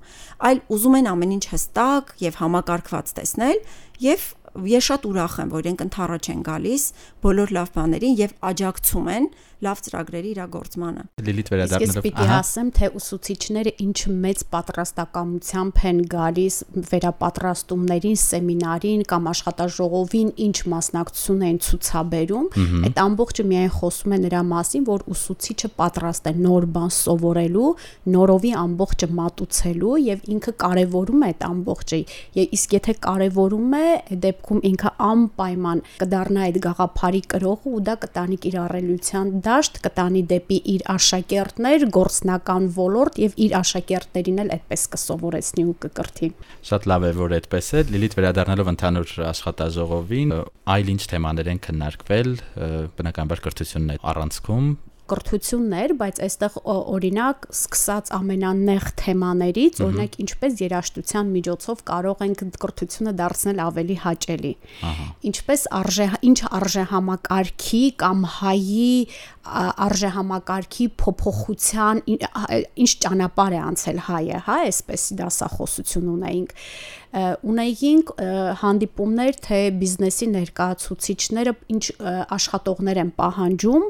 այլ 0.53 0.63
ուզում 0.77 0.99
են 1.03 1.11
ամեն 1.13 1.35
ինչ 1.39 1.45
հստակ 1.53 2.15
եւ 2.23 2.39
համակարգված 2.43 3.17
տեսնել 3.19 3.59
եւ 4.03 4.23
ես 4.53 4.85
շատ 4.89 5.07
ուրախ 5.09 5.35
եմ, 5.43 5.53
որ 5.53 5.63
իրենք 5.65 5.83
ընթառաջ 5.87 6.29
են 6.33 6.43
գալիս 6.49 6.85
բոլոր 7.25 7.53
լավ 7.57 7.69
բաներին 7.77 8.17
եւ 8.21 8.33
աջակցում 8.53 9.09
են 9.13 9.29
լավ 9.63 9.81
ծրագրերի 9.87 10.31
իրագործմանը։ 10.33 11.03
Լիլիթ 11.23 11.51
վերադառնալով, 11.53 11.97
Ես 11.99 12.05
պիտի 12.05 12.27
ասեմ, 12.37 12.69
թե 12.77 12.89
ուսուցիչները 12.99 13.73
ինչ 13.83 13.99
մեծ 14.23 14.43
պատրաստակամությամբ 14.53 15.83
են 15.93 16.01
գալիս 16.13 16.57
վերապատրաստումներին, 16.93 18.19
սեմինարին 18.23 19.05
կամ 19.13 19.29
աշխատաժողովին, 19.33 20.33
ինչ 20.47 20.57
մասնակցություն 20.73 21.45
են 21.47 21.61
ցուցաբերում, 21.67 22.49
այդ 22.89 23.01
ամբողջը 23.03 23.47
միայն 23.53 23.73
խոսում 23.77 24.17
է 24.17 24.19
նրա 24.23 24.43
մասին, 24.51 24.87
որ 24.91 25.07
ուսուցիչը 25.13 25.71
պատրաստ 25.79 26.27
է 26.27 26.35
նոր 26.43 26.67
բան 26.75 26.93
սովորելու, 26.99 27.71
նորովի 28.17 28.53
ամբողջը 28.63 29.09
մատուցելու 29.23 29.95
եւ 30.03 30.27
ինքը 30.33 30.57
կարևորում 30.63 31.23
է 31.23 31.31
այդ 31.33 31.47
ամբողջը։ 31.53 32.01
Իսկ 32.43 32.77
եթե 32.79 32.97
կարևորում 33.07 33.77
է, 33.79 33.87
դեպքում 34.27 34.61
ինքը 34.73 34.93
անպայման 35.13 35.83
կդառնա 36.03 36.47
այդ 36.49 36.59
գաղափարի 36.67 37.23
կրողը 37.33 37.73
ու 37.73 37.83
դա 37.87 37.95
կտանի 38.03 38.39
կիրառելիության 38.43 39.33
դա 39.47 39.52
դաշտ 39.53 39.79
կտանի 39.85 40.23
դեպի 40.33 40.59
իր 40.73 40.85
աշակերտներ, 40.93 41.87
գործնական 41.93 42.69
ոլորտ 42.77 43.19
եւ 43.23 43.35
իր 43.47 43.57
աշակերտներին 43.59 44.41
էլ 44.43 44.53
այդպես 44.57 44.85
կսովորեցնի 44.95 45.65
ու 45.69 45.75
կկրթի։ 45.83 46.31
Շատ 46.73 46.89
լավ 46.93 47.07
է, 47.09 47.13
որ 47.21 47.35
այդպես 47.39 47.69
է։ 47.73 47.83
Լիլիթ 47.93 48.17
վերադառնալով 48.19 48.73
ընդհանուր 48.73 49.13
աշխատաժողովին, 49.33 50.33
այլ 50.77 50.95
ինչ 50.95 51.03
թեմաներ 51.13 51.53
են 51.53 51.63
քննարկվել, 51.69 52.33
բնականաբար 53.03 53.45
կրթությունն 53.49 53.93
է 53.93 54.01
առանցքում 54.13 54.73
կրթություններ, 55.13 55.95
բայց 56.01 56.21
այստեղ 56.27 56.57
օրինակ 56.73 57.47
սկսած 57.53 58.13
ամենանեղ 58.17 58.87
թեմաներից, 59.03 59.81
օրինակ 59.87 60.17
ինչպես 60.25 60.57
երաշտության 60.63 61.33
միջոցով 61.37 61.83
կարող 61.93 62.25
ենք 62.27 62.45
կրթությունը 62.63 63.13
դարձնել 63.21 63.63
ավելի 63.67 63.97
հաճելի։ 64.07 64.53
Ինչպես 65.33 65.67
արժե 65.83 66.09
ինչ 66.33 66.39
արժեհամակարգի 66.63 67.85
կամ 68.03 68.25
հայի 68.39 68.89
արժեհամակարգի 69.43 70.89
փոփոխության 71.03 72.03
ինչ 72.13 72.91
ճանապարհ 73.05 73.57
է 73.59 73.63
անցել 73.69 74.03
հայը, 74.07 74.43
հա, 74.47 74.59
այսպես 74.71 75.07
դասախոսություն 75.19 76.11
ունեինք 76.13 76.55
ունեինք 77.13 78.13
հանդիպումներ 78.63 79.39
թե 79.45 79.59
բիզնեսի 79.83 80.29
ներկայացուցիչները 80.33 81.53
ինչ 81.75 81.85
աշխատողներ 82.39 83.01
են 83.03 83.11
պահանջում 83.19 83.89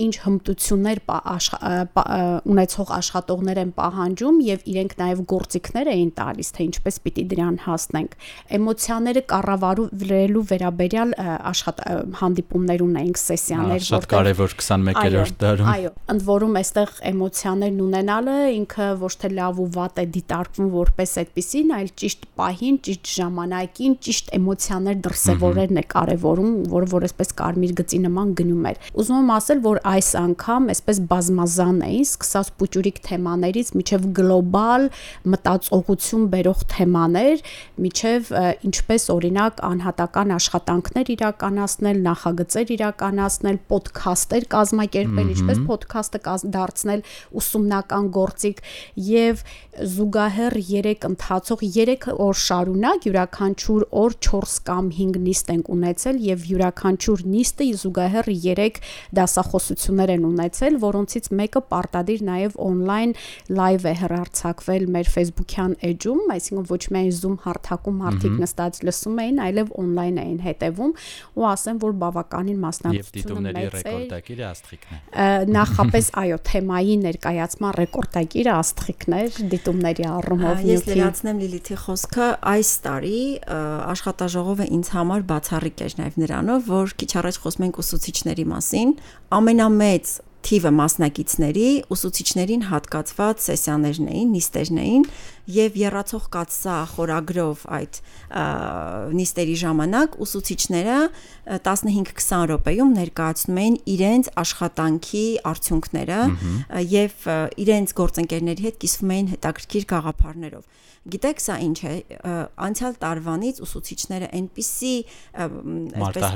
ինչ 0.00 0.14
հմտություններ 0.24 1.00
ունեցող 2.52 2.92
աշխատողներ 2.96 3.58
են 3.62 3.72
պահանջում 3.76 4.38
եւ 4.46 4.62
իրենք 4.72 4.94
նաեւ 5.02 5.20
գործիքներ 5.32 5.90
էին 5.92 6.12
տալիս 6.16 6.48
թե 6.56 6.66
ինչպես 6.68 6.98
պիտի 7.04 7.24
դրան 7.32 7.58
հասնենք 7.66 8.16
էմոցիաները 8.56 9.22
կառավարելու 9.32 10.44
վերաբերյալ 10.52 11.14
աշխատ 11.52 11.82
հանդիպումներ 12.22 12.84
ունեինք 12.86 13.20
սեսիաներ 13.22 13.86
շատ 13.88 14.08
կարեւոր 14.12 14.56
21-րդ 14.62 15.36
դարում 15.42 15.70
այո 15.72 15.92
ընդ 16.12 16.26
որում 16.32 16.58
այստեղ 16.62 16.94
էմոցիաներն 17.12 17.82
ունենալը 17.86 18.36
ինքը 18.56 18.88
ոչ 19.02 19.12
թե 19.22 19.32
լավ 19.36 19.60
ու 19.62 19.68
վատ 19.76 20.02
է 20.02 20.06
դիտարկվում 20.16 20.72
որպես 20.72 21.14
այդպեսին 21.22 21.72
այլ 21.76 21.92
ճիշտ 22.02 22.26
պահին 22.40 22.80
ճիշտ 22.88 23.12
ժամանակին 23.12 23.96
ճիշտ 24.06 24.32
էմոցիաներ 24.40 25.00
դրսևորելն 25.06 25.82
է 25.82 25.84
կարևորում 25.92 26.52
որը 26.72 26.90
որ 26.92 27.06
այսպես 27.08 27.34
կարմիր 27.42 27.74
գծի 27.82 28.02
նման 28.06 28.34
գնում 28.40 28.68
էր 28.72 28.90
ուզում 29.02 29.18
եմ 29.22 29.32
ասել 29.36 29.62
որ 29.66 29.81
այս 29.88 30.08
անգամ 30.18 30.68
այսպես 30.72 30.98
բազմազան 31.10 31.78
էին, 31.86 32.06
սկսած 32.06 32.50
փուճուրիկ 32.60 32.98
թեմաներից 33.06 33.72
միջև 33.78 34.06
գլոբալ 34.18 34.86
մտածողություն 35.32 36.26
բերող 36.32 36.64
թեմաներ, 36.72 37.42
միջև 37.86 38.30
ինչպես 38.68 39.08
օրինակ 39.16 39.62
անհատական 39.72 40.34
աշխատանքներ 40.36 41.12
իրականացնել, 41.16 42.02
նախագծեր 42.06 42.72
իրականացնել, 42.76 43.60
ոդքասթեր 43.72 44.48
կազմակերպել, 44.56 45.32
ինչպես 45.36 45.62
ոդքասթը 45.72 46.22
դարձնել 46.52 47.04
ուսումնական 47.42 48.10
գործիք 48.16 48.62
եւ 49.12 49.44
զուգահեռ 49.72 50.56
3 50.68 51.06
ընթացող 51.08 51.62
3 51.74 52.08
օր 52.12 52.36
շարունակ 52.42 53.06
յուրաքանչյուր 53.08 53.84
օր 54.02 54.16
4 54.26 54.56
կամ 54.68 54.90
5 54.96 55.20
նիստ 55.26 55.52
ենք 55.54 55.70
ունեցել 55.76 56.18
եւ 56.26 56.44
յուրաքանչյուր 56.52 57.24
նիստը 57.32 57.68
զուգահեռ 57.82 58.28
3 58.32 59.71
դասախոսություններ 59.72 60.10
են 60.12 60.24
ունեցել, 60.28 60.76
որոնցից 60.82 61.28
մեկը 61.38 61.60
պարտադիր 61.72 62.22
նաեւ 62.28 62.56
on-line 62.62 63.14
live 63.48 63.86
է 63.88 63.94
հեռարձակվել 64.02 64.84
մեր 64.92 65.10
Facebook-յան 65.12 65.74
էջում, 65.88 66.20
այսինքն 66.32 66.66
ոչ 66.72 66.82
միայն 66.92 67.12
Zoom 67.16 67.36
հարթակում 67.42 67.96
մարդիկ 68.02 68.34
նստած 68.42 68.80
լսում 68.86 69.20
էին, 69.22 69.40
այլև 69.46 69.72
on-line 69.82 70.20
էին 70.22 70.40
հետևում 70.42 70.92
ու 71.32 71.46
ասեմ, 71.52 71.80
որ 71.82 71.92
բավականին 72.02 72.60
մասնակցությունը 72.62 73.52
մեծ 73.52 73.62
է։ 73.62 73.82
ռեկորդակիրը 73.82 74.46
աստղիկն 74.52 74.92
է։ 74.92 75.28
Նախապես 75.52 76.10
այո, 76.22 76.38
թեմայի 76.52 76.96
ներկայացման 77.02 77.76
ռեկորդակիրը 77.82 78.52
աստղիկն 78.52 79.16
էր, 79.22 79.40
դիտումների 79.52 80.06
առումով 80.12 80.64
Ես 80.72 80.86
լրացնեմ 80.92 81.42
Լիլիթի 81.42 81.76
խոսքը, 81.82 82.28
այս 82.52 82.70
տարի 82.86 83.22
աշխատաժողովը 83.92 84.66
ինձ 84.76 84.92
համար 84.92 85.26
բացառիկ 85.32 85.82
էր 85.82 85.96
նաև 86.02 86.18
նրանով, 86.22 86.70
որ 86.72 86.94
քիչ 87.02 87.10
առաջ 87.22 87.38
խոսում 87.42 87.66
ենք 87.66 87.80
ուսուցիչների 87.82 88.46
մասին, 88.52 88.92
ամենամեծ 89.62 90.12
թիվը 90.42 90.70
մասնակիցների 90.74 91.66
ուսուցիչներին 91.94 92.62
հատկացված 92.66 93.42
սեսիաներն 93.44 94.08
էին, 94.10 94.30
նիստերն 94.34 94.80
էին 94.82 95.04
եւ 95.54 95.76
երացող 95.78 96.24
կացսա 96.34 96.78
խորագրով 96.92 97.62
այդ 97.78 98.00
նիստերի 99.20 99.54
ժամանակ 99.62 100.18
ուսուցիչները 100.26 100.98
15-20 101.68 102.42
րոպեում 102.52 102.92
ներկայացնում 102.98 103.60
էին 103.62 103.78
իրենց 103.94 104.30
աշխատանքի 104.42 105.24
արդյունքները 105.52 106.20
եւ 106.90 107.28
իրենց 107.66 107.96
գործընկերների 108.02 108.66
հետ 108.66 108.82
կիսվում 108.82 109.14
էին 109.14 109.32
հետաքրքիր 109.36 109.88
գաղափարներով 109.94 110.66
Գիտեք 111.02 111.40
սա 111.42 111.54
ինչ 111.66 111.78
է, 111.82 111.92
անցյալ 112.62 112.92
տարվանից 113.02 113.56
ուսուցիչները 113.64 114.26
այնպիսի 114.38 114.92
այսպես 115.98 116.26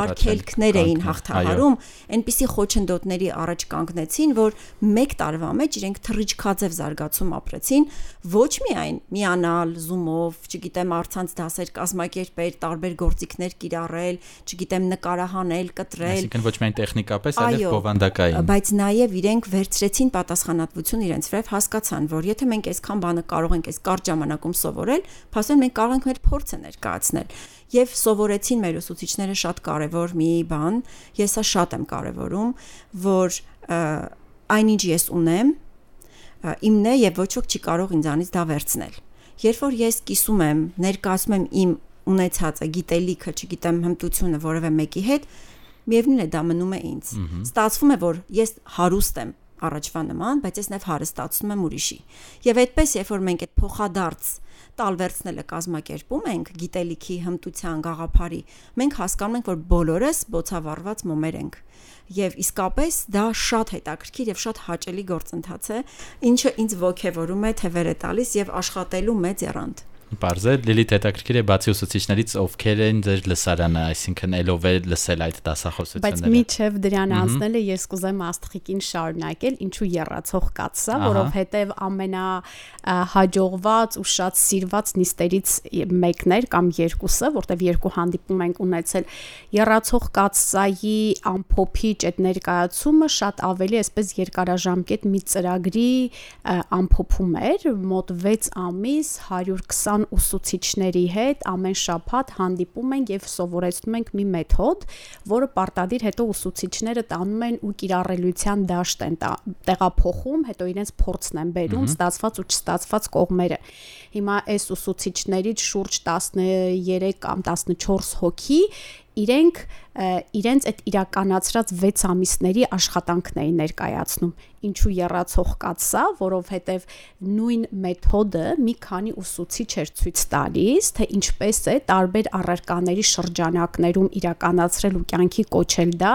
արկելքներ 0.00 0.78
էին 0.80 1.02
հաղթահարում, 1.04 1.74
այնպիսի 2.16 2.48
խոչընդոտների 2.54 3.28
առաջ 3.44 3.66
կանգնեցին, 3.74 4.32
որ 4.38 4.56
1 4.88 5.16
տարվա 5.20 5.50
մեջ 5.60 5.76
իրենք 5.80 6.00
թռիչքաձև 6.08 6.76
զարգացում 6.78 7.34
ապրեցին, 7.36 7.84
ոչ 8.32 8.52
միայն 8.64 8.96
միանալ 9.12 9.76
Zoom-ով, 9.84 10.40
չգիտեմ, 10.48 10.96
արցանց 11.04 11.36
դասեր 11.44 11.74
կազմակերպել, 11.76 12.56
տարբեր 12.64 12.96
գործիքներ 13.04 13.58
կիրառել, 13.60 14.18
չգիտեմ, 14.48 14.88
նկարահանել, 14.94 15.68
կտրել։ 15.84 16.16
Այսինքն 16.24 16.46
ոչ 16.48 16.54
միայն 16.64 16.76
տեխնիկապես, 16.80 17.42
այլև 17.44 17.76
բովանդակային։ 17.76 18.48
Բայց 18.48 18.72
նաև 18.80 19.16
իրենք 19.20 19.48
վերցրեցին 19.52 20.12
պատասխանատվություն 20.14 21.04
իրենց 21.04 21.30
վրա, 21.34 21.42
հասկացան, 21.54 22.08
որ 22.14 22.28
եթե 22.30 22.48
մենք 22.54 22.70
այսքան 22.74 23.04
բանը 23.04 23.24
կարող 23.34 23.54
ենք 23.58 23.70
այս 23.74 23.78
կարճ 23.84 24.13
ժամանակում 24.14 24.54
սովորել, 24.62 25.02
փաստորեն 25.34 25.62
մենք 25.64 25.74
կարող 25.78 25.94
ենք 25.98 26.08
մեր 26.08 26.20
փորձը 26.24 26.58
ներկայացնել 26.64 27.34
եւ 27.74 27.94
սովորեցին 27.98 28.62
մեր 28.64 28.78
ուսուցիչները 28.80 29.36
շատ 29.40 29.60
կարեւոր 29.66 30.14
մի 30.18 30.30
բան, 30.50 30.80
ես 31.18 31.34
սա 31.34 31.44
շատ 31.50 31.74
եմ 31.74 31.86
կարեւորում, 31.90 32.50
որ 33.04 33.38
այնինչ 34.54 34.82
ես 34.90 35.06
ունեմ, 35.18 35.54
իմն 36.68 36.88
է 36.90 36.94
եւ 37.00 37.20
ոչ 37.24 37.30
ոք 37.40 37.48
չի 37.50 37.60
կարող 37.64 37.94
ինձանից 37.98 38.30
դա 38.34 38.42
վերցնել։ 38.52 38.98
Երբ 39.44 39.60
որ 39.64 39.76
ես 39.80 39.96
կիսում 40.08 40.42
եմ, 40.44 40.60
ներկայացում 40.84 41.34
եմ 41.34 41.46
իմ 41.64 41.70
ունեցածը, 42.14 42.68
գիտելիքը, 42.74 43.32
չգիտեմ, 43.34 43.78
հմտությունը 43.88 44.40
որևէ 44.44 44.70
մեկի 44.74 45.02
հետ, 45.08 45.24
միևնույն 45.88 46.24
է 46.24 46.28
դա 46.34 46.42
մնում 46.50 46.74
է 46.76 46.80
ինձ։ 46.90 47.08
Ստացվում 47.48 47.94
է, 47.94 47.96
որ 48.04 48.20
ես 48.38 48.54
հարուստ 48.76 49.20
եմ 49.24 49.32
առաջվա 49.64 50.00
նման, 50.10 50.40
բայց 50.44 50.60
ես 50.60 50.68
նաև 50.74 50.86
հարստացնում 50.90 51.52
եմ 51.54 51.62
ուրիշի։ 51.68 51.98
Եվ 52.44 52.60
այդպես, 52.64 52.94
երբ 52.98 53.12
որ 53.14 53.24
մենք 53.28 53.44
այդ 53.44 53.52
փոխադարձ 53.60 54.32
տալ 54.74 54.96
վերցնելը 54.98 55.44
կազմակերպում 55.50 56.24
ենք 56.34 56.50
գիտելիքի, 56.60 57.16
հմտության, 57.24 57.82
գաղափարի, 57.84 58.40
մենք 58.80 58.96
հասկանում 58.98 59.38
ենք, 59.38 59.50
որ 59.52 59.58
բոլորս 59.70 60.18
բոցավառված 60.34 61.04
մոմեր 61.10 61.38
ենք 61.44 61.58
եւ 62.14 62.36
իսկապես 62.42 62.98
դա 63.14 63.24
շատ 63.44 63.72
հետաքրքիր 63.74 64.30
եւ 64.34 64.40
շատ 64.44 64.60
հաճելի 64.66 65.04
գործընթաց 65.08 65.70
է, 65.72 65.78
ինչը 66.30 66.52
ինձ 66.64 66.76
ողջևորում 66.84 67.48
է 67.48 67.52
թևեր 67.62 67.90
է 67.94 67.96
տալիս 68.04 68.34
եւ 68.44 68.52
աշխատելու 68.60 69.18
մեծ 69.24 69.44
երանդ։ 69.48 69.84
Պարզ 70.22 70.44
է, 70.50 70.54
Լիլիթ 70.68 70.92
հետաքրքիր 70.94 71.38
է 71.38 71.42
բացի 71.48 71.70
ուսուցիչներից 71.74 72.34
ովքեր 72.44 72.80
են 72.84 73.00
ձեր 73.04 73.20
լսարանը, 73.30 73.82
այսինքն 73.94 74.36
ելով 74.40 74.64
է 74.64 74.72
լսել 74.92 75.24
այդ 75.24 75.38
դասախոսությունները։ 75.48 76.24
Բայց 76.24 76.34
միջև 76.34 76.78
դրան 76.84 77.14
անցնելը 77.18 77.62
ես 77.64 77.86
կուզեմ 77.94 78.22
աստղիկին 78.28 78.82
շարունակել, 78.88 79.58
ինչու 79.64 79.88
երացող 79.94 80.46
կացա, 80.58 80.98
որովհետև 81.04 81.74
ամենա 81.88 82.26
հաջողված 83.14 83.98
ու 84.00 84.06
շատ 84.14 84.40
սիրված 84.44 84.92
նիստերից 85.00 85.54
մեկն 86.04 86.34
էր 86.38 86.48
կամ 86.54 86.70
երկուսը, 86.78 87.30
որտեվ 87.34 87.64
երկու 87.64 87.92
հանդիպում 87.94 88.44
ենք 88.44 88.60
ունեցել 88.64 89.08
երացող 89.54 90.08
կացայի 90.18 90.98
ամփոփիչ 91.34 91.98
այդ 92.10 92.20
ներկայացումը 92.28 93.08
շատ 93.14 93.42
ավելի 93.48 93.80
այսպես 93.84 94.12
երկարաժամկետ 94.20 95.06
մի 95.14 95.20
ծրագրի 95.34 95.92
ամփոփում 96.78 97.34
էր, 97.50 97.66
մոտ 97.94 98.12
6 98.24 98.50
ամիս 98.64 99.10
120 99.28 100.03
կան 100.04 100.12
ուսուցիչների 100.14 101.04
հետ 101.14 101.44
ամեն 101.48 101.76
շաբաթ 101.80 102.32
հանդիպում 102.38 102.92
ենք 102.94 103.10
եւ 103.14 103.26
սովորեցնում 103.32 103.96
ենք 103.98 104.10
մի 104.18 104.24
մեթոդ, 104.34 104.84
որը 105.32 105.48
պարտադիր 105.56 106.04
հետո 106.08 106.26
ուսուցիչները 106.34 107.04
տանում 107.12 107.44
են 107.48 107.56
ու 107.64 107.72
կիրառելիության 107.80 108.64
դաշտ 108.70 109.04
են 109.08 109.16
տեղափոխում, 109.68 110.44
հետո 110.50 110.68
իրենց 110.74 110.92
փորձն 111.04 111.40
են 111.44 111.54
բերում 111.54 111.86
ստացված 111.94 112.40
ու 112.40 112.46
չստացված 112.54 113.08
կողմերը։ 113.14 113.58
Հիմա 114.14 114.36
այս 114.54 114.68
ուսուցիչներից 114.74 115.64
շուրջ 115.64 116.00
13 116.10 117.16
կամ 117.24 117.46
14 117.48 118.14
հոգի 118.20 118.60
իրենք 119.14 119.60
իրենց 119.94 120.66
այդ 120.70 120.80
իրականացրած 120.90 121.74
6 121.84 122.06
ամիսների 122.10 122.66
աշխատանքն 122.78 123.40
էին 123.44 123.60
ներկայացնում 123.62 124.34
ինչու 124.64 124.92
երացող 124.96 125.50
կացա, 125.60 126.02
որովհետև 126.20 126.86
նույն 127.34 127.64
մեթոդը 127.84 128.44
մի 128.64 128.74
քանի 128.84 129.12
ուսուցիչ 129.20 129.68
էր 129.82 129.92
ցույց 130.00 130.22
տալիս, 130.34 130.90
թե 130.98 131.08
ինչպես 131.18 131.60
է 131.74 131.76
տարբեր 131.90 132.30
առարկաների 132.38 133.04
շրջանակներում 133.10 134.08
իրականացրել 134.20 134.98
ու 135.00 135.04
կյանքի 135.12 135.44
կոչել 135.54 135.94
դա 136.00 136.14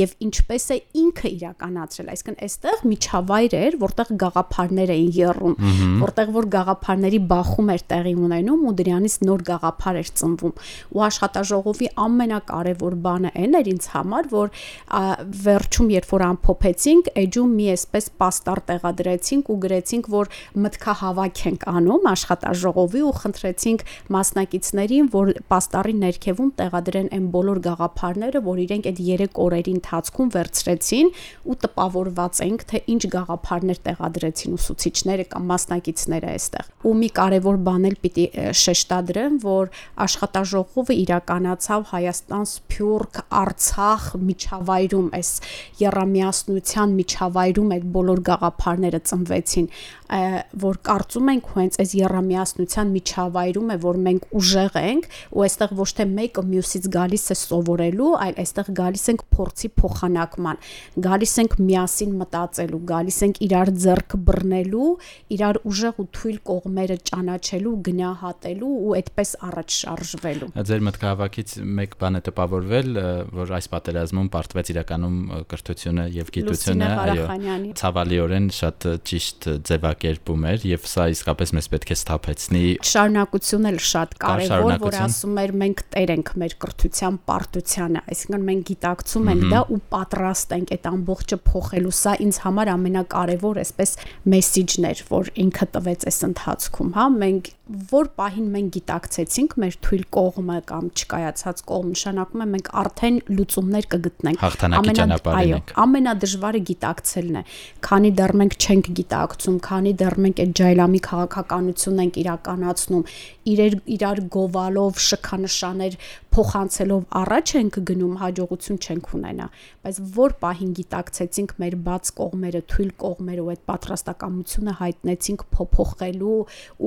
եւ 0.00 0.14
ինչպես 0.26 0.66
է 0.74 0.78
ինքը 1.04 1.32
իրականացրել։ 1.34 2.10
Այսինքն 2.14 2.38
այստեղ 2.48 2.84
միջավայր 2.94 3.56
էր, 3.60 3.78
որտեղ 3.84 4.12
գաղափարներ 4.24 4.94
էին 4.94 5.12
եռում, 5.14 5.56
որտեղ 6.04 6.34
որ 6.34 6.50
գաղափարների 6.54 7.20
բախում 7.34 7.72
էր 7.74 7.84
տեղի 7.94 8.14
ունենում 8.24 8.64
ու 8.64 8.74
դրանից 8.80 9.16
նոր 9.28 9.44
գաղափար 9.50 10.00
էր 10.02 10.10
ծնվում։ 10.20 10.54
Ու 10.94 11.04
աշխատաժողովի 11.04 11.88
ամենակարևոր 12.04 12.98
բանը 13.04 13.13
այն 13.14 13.54
էր 13.60 13.68
ինձ 13.74 13.86
համար, 13.94 14.28
որ 14.34 14.48
վերջում 15.44 15.88
երբ 15.94 16.08
որ 16.14 16.24
ամփոփեցինք, 16.24 17.10
էջում 17.24 17.54
մի 17.54 17.66
այսպես 17.74 18.04
պաստառ 18.20 18.60
տեղադրեցինք 18.70 19.50
ու 19.54 19.58
գրեցինք, 19.64 20.08
որ 20.14 20.30
մտքահավաք 20.64 21.42
ենք 21.44 21.66
անում 21.74 22.08
աշխատաժողովի 22.14 23.02
ու 23.04 23.14
խնդրեցինք 23.20 23.84
մասնակիցներին, 24.14 25.08
որ 25.14 25.32
պաստառի 25.54 25.94
ներքևում 26.04 26.50
տեղադրեն 26.58 27.08
այն 27.14 27.26
բոլոր 27.34 27.58
գաղափարները, 27.68 28.42
որ 28.44 28.62
իրենք 28.64 28.88
այդ 28.90 29.00
3 29.04 29.38
օրերի 29.44 29.74
ընթացքում 29.74 30.32
վերցրեցին 30.34 31.08
ու 31.44 31.56
տպավորված 31.64 32.42
ենք, 32.44 32.64
թե 32.70 32.82
ինչ 32.94 33.02
գաղափարներ 33.14 33.78
տեղադրեցին 33.84 34.56
ուսուցիչները 34.58 35.24
կամ 35.34 35.48
մասնակիցները 35.54 36.32
այստեղ։ 36.34 36.70
Ու 36.84 36.94
մի 37.00 37.08
կարևոր 37.18 37.58
բան 37.68 37.88
էլ 37.88 37.96
պիտի 38.04 38.26
շեշտադրեմ, 38.64 39.38
որ 39.44 39.70
աշխատաժողովը 40.04 40.96
իրականացավ 41.04 41.86
Հայաստան, 41.94 42.46
Սփյուռք, 43.04 43.20
Արցախ 43.34 44.04
միջավայրում, 44.24 45.08
այս 45.18 45.30
երամիասնության 45.80 46.94
միջավայրում 46.98 47.72
այդ 47.74 47.84
բոլոր 47.94 48.20
գաղափարները 48.28 49.00
ծնվեցին, 49.10 49.66
որ 50.64 50.78
կարծում 50.88 51.30
ենք 51.34 51.50
հենց 51.54 51.78
այս 51.84 51.92
երամիասնության 51.98 52.92
միջավայրում 52.94 53.72
է, 53.74 53.76
որ 53.84 53.98
մենք 54.04 54.26
ուժեղ 54.40 54.78
ենք 54.80 55.08
ու 55.34 55.44
այստեղ 55.44 55.74
ոչ 55.80 55.88
թե 55.98 56.06
մեկը 56.14 56.44
մյուսից 56.54 56.88
գալիս 56.94 57.24
է 57.34 57.36
սովորելու, 57.44 58.10
այլ 58.24 58.34
այստեղ 58.44 58.70
գալիս 58.78 59.04
ենք 59.14 59.24
փորձի 59.34 59.70
փոխանակման, 59.80 60.60
գալիս 61.04 61.34
ենք 61.44 61.56
միասին 61.64 62.14
մտածելու, 62.20 62.82
գալիս 62.94 63.18
ենք 63.24 63.40
իրար 63.48 63.72
ձեռք 63.84 64.16
բռնելու, 64.28 64.90
իրար 65.34 65.60
ուժեղ 65.72 66.00
ու 66.04 66.08
թույլ 66.14 66.38
կողմերը 66.52 66.98
ճանաչելու, 67.10 67.74
գնահատելու 67.88 68.74
ու 68.84 68.94
այդպես 69.00 69.34
առաջ 69.50 69.78
շարժվելու։ 69.84 70.50
Ձեր 70.54 70.84
մտքահավաքից 70.88 71.56
մեկ 71.80 71.98
բան 72.04 72.14
է 72.14 72.22
տպավորվել, 72.28 72.93
որ 73.34 73.52
այս 73.58 73.68
պատերազմում 73.72 74.28
պարտվեց 74.34 74.70
իրականում 74.74 75.18
կրթությունը 75.50 76.04
եւ 76.14 76.30
գիտությունը, 76.34 76.88
այո 77.04 77.26
ցավալիորեն 77.80 78.48
շատ 78.58 78.86
ճիշտ 79.10 79.48
ձևակերպում 79.70 80.46
էր 80.50 80.66
եւ 80.70 80.88
սա 80.90 81.06
իսկապես 81.14 81.54
մեզ 81.58 81.68
պետք 81.74 81.92
է 81.94 81.98
սթափեցնի 82.00 82.62
շարունակությունն 82.90 83.70
էլ 83.70 83.80
շատ 83.88 84.16
կարեւոր 84.24 84.78
որ 84.84 84.98
ասում 85.04 85.40
էր 85.44 85.54
մենք 85.64 85.82
տեր 85.94 86.14
ենք 86.14 86.32
մեր 86.44 86.56
կրթության 86.64 87.18
պարտությանը 87.30 88.04
այսինքն 88.14 88.46
մենք 88.50 88.64
գիտակցում 88.70 89.30
ենք 89.34 89.44
դա 89.54 89.62
ու 89.74 89.80
պատրաստ 89.94 90.54
ենք 90.58 90.74
այդ 90.74 90.88
ամբողջը 90.94 91.40
փոխելու 91.50 91.94
սա 92.04 92.14
ինձ 92.24 92.40
համար 92.44 92.72
ամենակարևոր 92.74 93.60
այսպես 93.64 93.96
մեսիջն 94.34 94.88
էր 94.90 95.04
որ 95.10 95.32
ինքը 95.44 95.68
տվեց 95.74 96.08
այս 96.10 96.20
ընթացքում 96.28 96.94
հա 96.94 97.06
մենք 97.24 97.52
որ 97.64 98.08
պահին 98.18 98.48
մենք 98.52 98.74
գիտակցեցինք 98.76 99.54
մեր 99.62 99.76
թույլ 99.86 100.02
կողմը 100.12 100.56
կամ 100.68 100.88
չկայացած 101.00 101.62
կողմ 101.70 101.92
նշանակում 101.94 102.42
է 102.44 102.48
մենք 102.50 102.68
արդեն 102.84 103.18
լուծումներ 103.34 103.88
կգտնենք 103.94 104.44
ամենա 104.78 105.60
ամենադժվարը 105.84 106.60
գիտակցելն 106.70 107.38
է 107.40 107.44
քանի 107.88 108.12
դեռ 108.20 108.34
մենք 108.40 108.56
չենք 108.64 108.90
գիտակցում 109.00 109.58
քանի 109.68 109.94
դեռ 110.04 110.18
մենք 110.24 110.42
այդ 110.44 110.52
ջայլամի 110.60 111.00
քաղաքականությունն 111.08 112.04
ենք 112.04 112.20
իրականացնում 112.24 113.04
իրեր 113.54 113.74
իրար 113.94 114.20
գովալով 114.34 115.00
շքանշաներ 115.04 115.98
փոխանցելով 116.34 117.02
առաջ 117.20 117.50
ենք 117.60 117.76
գնում 117.88 118.14
հաջողություն 118.24 118.78
չենք 118.84 119.10
ունենա 119.18 119.48
բայց 119.84 119.98
որ 120.16 120.34
պահին 120.44 120.72
գիտակցեցինք 120.78 121.52
մեր 121.62 121.76
բաց 121.88 122.10
կողմերը 122.20 122.62
թույլ 122.74 122.90
կողմերը 123.04 123.44
ու 123.44 123.52
այդ 123.54 123.62
պատրաստակամությունը 123.70 124.74
հայտնեցինք 124.80 125.44
փոփոխելու 125.54 126.38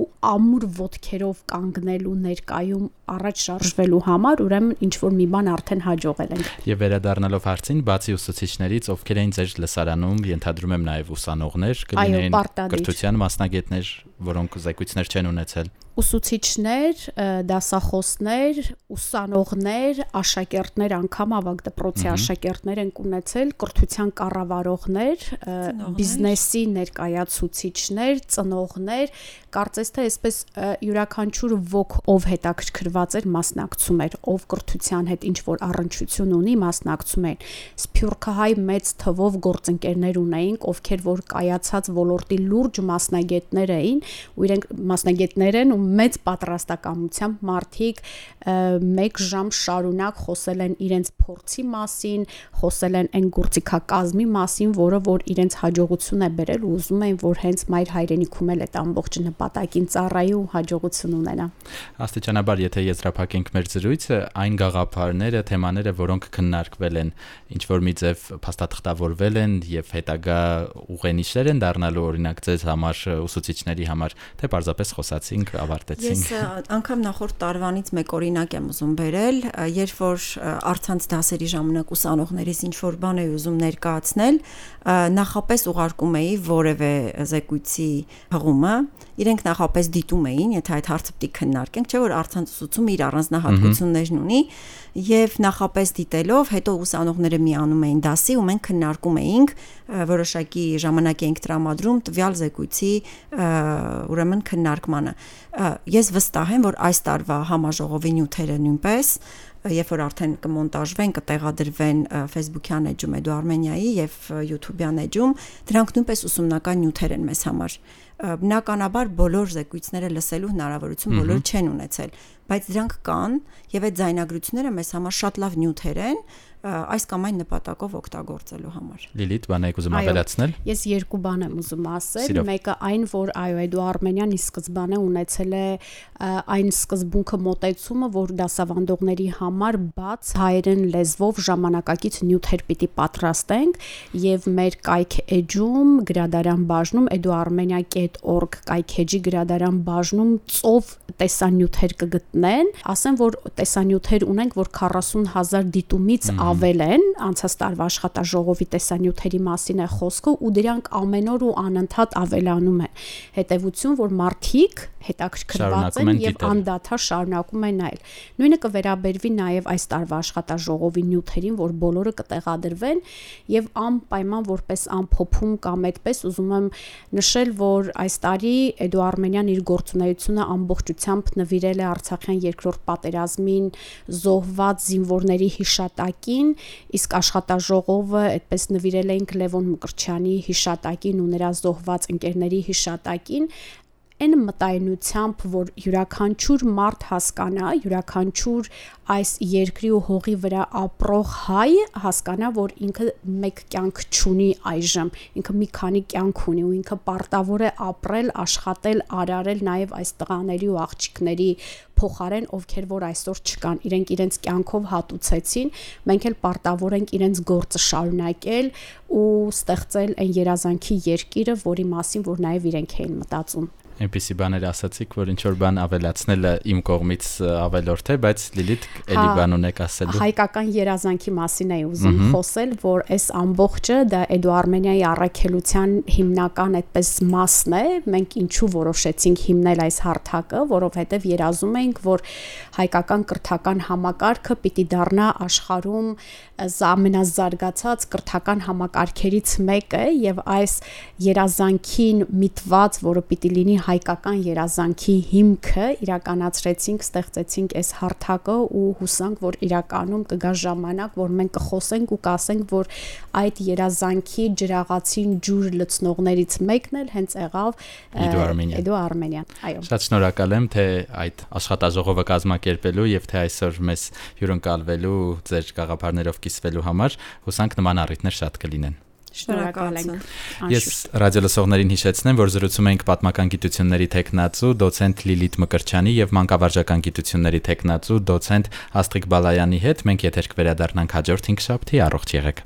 ու 0.01 0.05
ամուր 0.31 0.67
ոտքերով 0.81 1.43
կանգնելու 1.53 2.15
ներկայում 2.27 2.89
առաջ 3.07 3.43
շարժվելու 3.47 4.01
համար, 4.07 4.41
ուրեմն 4.43 4.81
ինչ 4.87 4.93
որ 5.03 5.13
մի 5.17 5.27
բան 5.33 5.49
արդեն 5.53 5.83
հաջողել 5.87 6.31
ենք։ 6.37 6.51
Եվ 6.67 6.81
վերադառնալով 6.83 7.47
հարցին, 7.47 7.81
բացի 7.87 8.15
ուսուցիչներից, 8.17 8.89
ովքեր 8.93 9.21
էին 9.23 9.33
ձեր 9.37 9.57
լսարանում, 9.63 10.21
ենթադրում 10.27 10.75
եմ 10.77 10.87
նաև 10.87 11.11
ուսանողներ, 11.17 11.83
կլինեին 11.91 12.37
կրթության 12.77 13.21
մասնագետներ, 13.23 13.91
որոնք 14.27 14.61
զեկույցներ 14.67 15.11
չեն 15.17 15.31
ունեցել 15.33 15.75
ուսուցիչներ, 15.97 16.99
դասախոսներ, 17.49 18.59
ուսանողներ, 18.93 20.01
աշակերտներ 20.19 20.93
անգամ 20.97 21.33
ավագ 21.37 21.63
դպրոցի 21.67 22.09
աշակերտներ 22.11 22.81
են 22.83 22.91
ունեցել, 23.01 23.53
կրթության 23.63 24.11
կառավարողներ, 24.21 25.25
բիզնեսի 25.97 26.63
ներկայացուցիչներ, 26.77 28.21
ծնողներ, 28.37 29.13
կարծես 29.57 29.91
թե 29.95 30.05
այսպես 30.07 30.37
յուրաքանչյուր 30.85 31.53
ոք 31.73 31.97
ով 32.13 32.27
հետաքրքրված 32.29 33.17
էր 33.17 33.27
մասնակցում 33.37 34.01
էր, 34.05 34.17
ով 34.27 34.45
կրթության 34.53 35.09
հետ 35.11 35.27
ինչ 35.31 35.37
որ 35.47 35.63
առնչություն 35.67 36.35
ունի, 36.37 36.55
մասնակցում 36.61 37.27
էր։ 37.31 37.47
Սփյուռքահայ 37.87 38.51
մեծ 38.67 38.91
թվով 39.01 39.39
գործընկերներ 39.47 40.19
ունեինք, 40.21 40.67
ովքեր 40.73 41.03
որ 41.07 41.23
կայացած 41.33 41.91
ոլորտի 41.97 42.39
լուրջ 42.51 42.81
մասնագետներ 42.91 43.73
էին 43.77 44.01
ու 44.37 44.47
իրենք 44.47 44.69
մասնագետներ 44.91 45.59
են 45.63 45.73
ու 45.73 45.86
մեծ 45.87 46.19
պատրաստակամությամբ 46.27 47.43
մարդիկ 47.47 48.01
1 48.47 49.21
ժամ 49.27 49.49
շարունակ 49.57 50.21
խոսել 50.27 50.63
են 50.67 50.75
իրենց 50.87 51.11
փորձի 51.23 51.63
մասին, 51.73 52.25
խոսել 52.61 52.97
են 53.01 53.09
այն 53.17 53.27
գործիքակազմի 53.37 54.25
մասին, 54.37 54.71
որը 54.77 54.99
որ 55.07 55.25
իրենց 55.33 55.57
հաջողություն 55.61 56.25
է 56.27 56.29
բերել 56.37 56.67
ու 56.67 56.73
ուզում 56.77 57.05
են 57.07 57.17
որ 57.23 57.41
հենց 57.43 57.63
մայր 57.73 57.91
հայրենիքում 57.97 58.51
էլ 58.53 58.63
այդ 58.67 58.77
ամբողջ 58.81 59.19
նպատակին 59.27 59.87
ծառայի 59.97 60.33
ու 60.37 60.45
հաջողություն 60.53 61.17
ունենա։ 61.17 61.47
Աստիճանաբար, 62.07 62.63
եթե 62.67 62.83
եզրափակենք 62.87 63.51
մեր 63.57 63.69
զրույցը, 63.73 64.17
այն 64.43 64.57
գաղափարները, 64.61 65.41
թեմաները, 65.51 65.93
որոնք 65.97 66.29
քննարկվել 66.37 66.99
են, 67.01 67.11
ինչ 67.57 67.63
որ 67.67 67.85
մի 67.87 67.93
ձև 68.01 68.25
փաստաթղթավորվել 68.47 69.41
են 69.43 69.53
եւ 69.71 69.91
հետագա 69.97 70.39
ուղենիշեր 70.97 71.51
են 71.51 71.61
դառնալու 71.63 72.05
օրինակ 72.07 72.43
ձեզ 72.47 72.65
համար 72.67 73.03
ուսուցիչների 73.27 73.87
համար, 73.91 74.15
թե 74.41 74.51
պարզապես 74.53 74.93
խոսացինք, 74.97 75.53
ավարտեցինք։ 75.77 76.17
Ես 76.17 76.69
անգամ 76.77 77.03
նախորդ 77.05 77.35
տարվանից 77.41 77.91
մեկ 77.97 78.13
օրինակ 78.17 78.55
եմ 78.57 78.69
ուզում 78.73 78.93
բերել, 78.97 79.37
երբ 79.77 79.99
որ 80.01 80.25
արցանց 80.73 81.07
դասերի 81.13 81.49
ժամանակ 81.53 81.93
ուսանողներից 81.97 82.61
ինչ 82.67 82.75
որ 82.81 82.97
բան 83.03 83.21
էի 83.21 83.29
ուզում 83.37 83.57
ներկայացնել, 83.67 84.39
նախապես 85.17 85.65
ուղարկում 85.71 86.17
էի 86.17 86.33
որևէ 86.47 86.93
զեկույցի 87.27 87.91
հղումը, 88.33 88.75
իրենք 89.17 89.41
նախապես 89.47 89.87
դիտում 89.97 90.27
էին, 90.31 90.51
եթե 90.57 90.73
այդ 90.77 90.89
հարցը 90.93 91.13
է 91.17 91.29
քննարկենք, 91.37 91.87
չէ՞ 91.87 92.01
որ 92.03 92.13
արցանց 92.17 92.51
ուսուցումը 92.53 92.91
իր 92.97 93.03
առանձնահատկություններն 93.07 94.19
ունի, 94.21 94.41
եւ 94.97 95.35
նախապես 95.45 95.91
դիտելով 95.97 96.51
հետո 96.53 96.73
ուսանողները 96.81 97.39
միանում 97.47 97.83
էին 97.87 97.99
դասի 98.01 98.35
ու 98.37 98.45
մենք 98.47 98.61
քննարկում 98.67 99.19
էինք 99.21 99.51
որոշակի 100.09 100.63
ժամանակ 100.83 101.21
էինք 101.27 101.41
տրամադրում 101.45 101.99
տվյալ 102.07 102.37
զեկույցի 102.41 102.91
ուրեմն 104.17 104.41
քննարկմանը 104.49 105.13
ես 105.89 106.09
վստահ 106.13 106.49
եմ 106.57 106.65
որ 106.67 106.75
այս 106.87 106.99
տարվա 107.07 107.37
համաժողովի 107.49 108.11
նյութերը 108.17 108.57
նույնպես 108.61 109.13
երբ 109.67 109.89
որ 109.91 110.01
արդեն 110.05 110.33
կմոնտաժվեն, 110.43 111.13
կտեղադրվեն 111.17 112.01
Facebook-յան 112.31 112.89
էջում 112.91 113.15
Էդու 113.17 113.33
Արմենիայի 113.35 113.89
եւ 113.97 114.17
YouTube-յան 114.47 115.01
էջում, 115.03 115.33
դրանք 115.71 115.93
նույնպես 115.97 116.23
ուսումնական 116.29 116.81
նյութեր 116.83 117.15
են 117.17 117.25
մեզ 117.27 117.41
համար 117.47 117.77
բնականաբար 118.17 119.11
բոլոր 119.17 119.51
զեկույցները 119.57 120.07
լսելու 120.13 120.51
հնարավորություն 120.53 121.17
բոլոր 121.17 121.41
չեն 121.47 121.67
ունեցել, 121.73 122.13
բայց 122.47 122.69
դրանք 122.71 122.95
կան 123.07 123.35
եւ 123.73 123.87
այդ 123.87 123.97
ձայնագրությունները 124.01 124.71
մեզ 124.77 124.89
համար 124.97 125.17
շատ 125.17 125.39
լավ 125.43 125.57
նյութեր 125.61 125.99
են, 126.07 126.21
այս 126.67 127.05
կամ 127.11 127.25
այն 127.27 127.37
նպատակով 127.41 127.95
օգտագործելու 127.97 128.71
համար։ 128.77 129.05
Լիլիթ, 129.21 129.47
բան 129.51 129.67
եք 129.67 129.79
ուզում 129.81 129.97
ավելացնել։ 129.97 130.53
Ես 130.67 130.81
երկու 130.91 131.19
բան 131.27 131.45
եմ 131.47 131.55
ուզում 131.61 131.87
ասել։ 131.97 132.39
Մեկը 132.47 132.75
այն, 132.87 133.05
որ 133.13 133.31
այո, 133.41 133.57
Էդու 133.67 133.83
Արմենյան 133.87 134.33
ի 134.37 134.39
սկզբանե 134.41 134.99
ունեցել 135.07 135.55
է 135.57 135.67
այն 136.57 136.71
սկզբունքը 136.73 137.39
մոտեցումը, 137.47 138.09
որ 138.17 138.33
դասավանդողների 138.41 139.27
համար 139.37 139.77
բաց 139.97 140.31
հայերեն 140.41 140.83
լեզվով 140.97 141.41
ժամանակակից 141.47 142.19
նյութեր 142.27 142.63
պիտի 142.67 142.89
պատրաստենք 142.97 143.81
եւ 144.27 144.47
մեր 144.57 144.77
կայք 144.87 145.17
էջում 145.37 145.91
գրադարան 146.09 146.63
բաժնում 146.71 147.09
Էդու 147.17 147.35
Armenia.org 147.37 148.59
կայքեջի 148.67 149.19
գրադարան 149.27 149.81
բաժնում 149.87 150.33
ծով 150.57 150.91
տեսանյութեր 151.17 151.93
կգտնեն, 152.01 152.71
ասեմ 152.93 153.17
որ 153.21 153.37
տեսանյութեր 153.57 154.25
ունենք, 154.27 154.57
որ 154.57 154.71
40000 154.77 155.71
դիտումից 155.77 156.29
ավել 156.57 156.81
են, 156.81 157.03
անցած 157.21 157.53
տարվա 157.61 157.85
աշխատաժողովի 157.91 158.65
տեսանյութերի 158.73 159.39
մասին 159.45 159.81
է 159.83 159.87
խոսքը 159.93 160.31
ու 160.41 160.51
դրանք 160.57 160.89
ամեն 160.97 161.27
օր 161.33 161.43
ու 161.47 161.53
անընդհատ 161.61 162.15
ավելանում 162.17 162.79
են։ 162.87 162.93
Հետևություն, 163.37 163.97
որ 164.01 164.15
մարդիկ 164.21 164.85
հետաքրքրված 165.07 165.99
են 166.01 166.09
եւ 166.23 166.41
անդադար 166.47 167.01
շարունակում 167.05 167.65
են 167.67 167.77
նայել։ 167.81 168.01
Նույնը 168.41 168.57
կվերաբերվի 168.63 169.31
նաեւ 169.37 169.69
այս 169.73 169.85
տարվա 169.93 170.19
աշխատաժողովի 170.23 171.03
նյութերին, 171.11 171.55
որ 171.61 171.75
բոլորը 171.83 172.13
կտեղադրվեն 172.17 173.01
եւ 173.53 173.69
անպայման 173.83 174.47
որպես 174.47 174.85
ամփոփում 174.97 175.53
կամ 175.67 175.87
այդպես 175.91 176.23
ուզում 176.27 176.51
եմ 176.57 176.67
նշել, 177.17 177.53
որ 177.61 177.91
այս 178.03 178.17
տարի 178.27 178.55
Էդու 178.87 179.03
Արմենյան 179.07 179.51
իր 179.53 179.61
գործունեությունը 179.71 180.47
ամբողջությամբ 180.57 181.31
նվիրել 181.43 181.83
է 181.83 181.87
Արցախյան 181.87 182.41
երկրորդ 182.47 182.81
պատերազմին 182.91 183.69
զոհված 184.17 184.87
զինվորների 184.87 185.49
հիշատակին, 186.37 186.53
իսկ 186.97 187.15
աշխատաժողովը 187.17 188.23
այդպես 188.37 188.63
նվիրել 188.75 189.13
էինք 189.15 189.33
Լևոն 189.41 189.67
Մկրչյանի 189.73 190.35
հիշատակին 190.47 191.21
ու 191.23 191.29
նրա 191.33 191.49
զոհված 191.57 192.07
ընկերների 192.13 192.59
հիշատակին 192.67 193.47
այն 194.17 194.33
մտայնությամբ, 194.47 195.43
որ 195.53 195.67
յուրաքանչյուր 195.77 196.63
մարդ 196.77 197.03
հասկանա, 197.11 197.73
յուրաքանչյուր 197.83 198.69
այս 199.13 199.33
երկրի 199.45 199.91
ու 199.93 199.99
հողի 200.07 200.33
վրա 200.45 200.63
ապրող 200.79 201.33
հայ 201.43 201.75
հասկանա, 202.01 202.49
որ 202.57 202.73
ինքը 202.87 203.07
մեկ 203.43 203.61
կյանք 203.75 204.01
չունի 204.09 204.49
այժմ, 204.73 205.13
ինքը 205.37 205.55
մի 205.61 205.69
քանի 205.77 206.01
կյանք 206.15 206.43
ունի 206.49 206.65
ու 206.65 206.73
ինքը 206.79 206.99
պարտավոր 207.11 207.65
է 207.67 207.71
ապրել, 207.91 208.33
աշխատել, 208.47 209.05
արարել 209.21 209.63
նաև 209.69 209.95
այս 210.01 210.13
տղաների 210.17 210.71
ու 210.73 210.81
աղջիկների 210.87 211.49
փոխարեն, 211.97 212.51
ովքեր 212.57 212.91
որ 212.97 213.07
այսօր 213.13 213.41
չկան, 213.45 213.81
իրենք 213.85 214.13
իրենց 214.17 214.41
կյանքով 214.47 214.91
հատուցեցին, 214.97 215.73
մենք 216.09 216.29
էլ 216.31 216.37
պարտավոր 216.41 216.97
ենք 216.97 217.17
իրենց 217.21 217.41
գործը 217.53 217.81
շարունակել 217.85 218.71
ու 219.17 219.25
ստեղծել 219.53 220.13
այն 220.25 220.37
երազանքի 220.41 221.01
երկիրը, 221.07 221.59
որի 221.65 221.91
մասին 221.97 222.31
որ 222.33 222.47
նաև 222.47 222.71
իրենք 222.73 222.97
էին 223.01 223.19
մտածում 223.21 223.75
այնպեսի 223.97 224.35
բաներ 224.37 224.65
ասացիք, 224.69 225.15
որ 225.17 225.29
ինչ 225.33 225.39
որ 225.47 225.55
բան 225.61 225.77
ավելացնելը 225.81 226.51
իմ 226.71 226.81
կողմից 226.87 227.29
ավելորդ 227.47 228.11
է, 228.13 228.17
բայց 228.25 228.43
Լիլիթ 228.57 228.87
էլի 229.07 229.27
բան 229.37 229.55
ունեք 229.57 229.81
ասելու։ 229.87 230.21
Հայկական 230.21 230.69
երազանքի 230.77 231.33
մասին 231.37 231.73
էի 231.77 231.85
ուզում 231.87 232.19
խոսել, 232.33 232.75
որ 232.83 233.03
այս 233.17 233.25
ամբողջը 233.41 233.97
դա 234.13 234.21
Էդու 234.37 234.53
Արմենիայի 234.57 235.03
առաքելության 235.11 235.95
հիմնական 236.17 236.77
այդպես 236.81 237.11
մասն 237.33 237.77
է։ 237.77 237.85
Մենք 238.17 238.37
ինչու 238.43 238.69
որոշեցինք 238.77 239.43
հիմնել 239.47 239.83
այս 239.87 239.97
հարթակը, 240.07 240.61
որովհետև 240.77 241.27
երազում 241.33 241.79
էինք, 241.81 242.01
որ 242.07 242.25
հայկական 242.77 243.25
կրթական 243.31 243.83
համակարգը 243.87 244.59
պիտի 244.67 244.85
դառնա 244.93 245.27
աշխարհում 245.47 246.11
ամենազարգացած 246.57 248.05
կրթական 248.13 248.63
համակարգերից 248.65 249.51
մեկը 249.67 250.03
եւ 250.17 250.39
այս 250.57 250.73
երազանքին 251.21 252.23
միտված, 252.41 252.97
որը 253.05 253.23
պիտի 253.29 253.51
լինի 253.57 253.77
հայկական 253.87 254.41
երազանքի 254.43 255.15
հիմքը 255.31 255.85
իրականացրեցինք, 256.05 257.05
ստեղծեցինք 257.07 257.75
այս 257.79 257.91
հարթակը 258.01 258.55
ու 258.79 258.87
հուսանք, 258.99 259.41
որ 259.47 259.57
իրականում 259.67 260.25
կգա 260.31 260.51
ժամանակ, 260.63 261.15
որ 261.21 261.33
մենք 261.39 261.53
կխոսենք 261.57 262.13
ու 262.13 262.19
կասենք, 262.27 262.65
որ 262.73 262.91
այդ 263.41 263.61
երազանքի 263.67 264.45
ջրաղացին 264.61 265.31
ջուր 265.47 265.65
լցնողներից 265.81 266.59
մեկն 266.67 267.01
էլ 267.01 267.09
հենց 267.15 267.37
եղավ 267.47 267.87
Իդո 268.27 268.97
Արմենյան, 268.97 269.49
այո։ 269.71 269.83
Շատ 269.87 270.07
շնորհակալ 270.07 270.55
եմ, 270.57 270.69
թե 270.75 270.85
այդ 271.23 271.43
աշխատաժողովը 271.61 272.27
կազմակերպելու 272.33 273.09
եւ 273.13 273.27
թե 273.31 273.41
այսօր 273.45 273.81
մեզ 273.91 274.05
հյուրընկալվելու 274.43 275.17
ձեր 275.51 275.73
գաղափարներով 275.79 276.39
կիսվելու 276.47 276.87
համար 276.91 277.19
հուսանք 277.47 277.81
նման 277.81 278.07
առիթներ 278.07 278.41
շատ 278.43 278.63
կլինեն։ 278.65 279.03
Շնորհակալ 279.37 279.97
ենք։ 280.01 280.29
Ես 280.73 280.87
ռադիո 281.23 281.43
լսողներին 281.45 281.91
հիշեցնեմ, 281.93 282.39
որ 282.41 282.53
զրուցում 282.55 282.89
ենք 282.91 283.05
պատմական 283.09 283.51
գիտությունների 283.53 284.07
տեխնացու 284.17 284.71
դոցենտ 284.83 285.25
Լիլիթ 285.29 285.59
Մկրչյանի 285.63 286.15
եւ 286.17 286.33
մանկավարժական 286.37 287.05
գիտությունների 287.09 287.61
տեխնացու 287.67 288.23
դոցենտ 288.31 288.71
Աստղիկ 289.03 289.29
Բալայանի 289.35 289.83
հետ։ 289.85 290.07
Մենք 290.09 290.25
եթեր 290.31 290.49
կվերադառնանք 290.55 291.15
հաջորդ 291.21 291.53
5 291.53 291.69
շաբթի, 291.69 292.03
առողջ 292.07 292.35
եղեք։ 292.41 292.65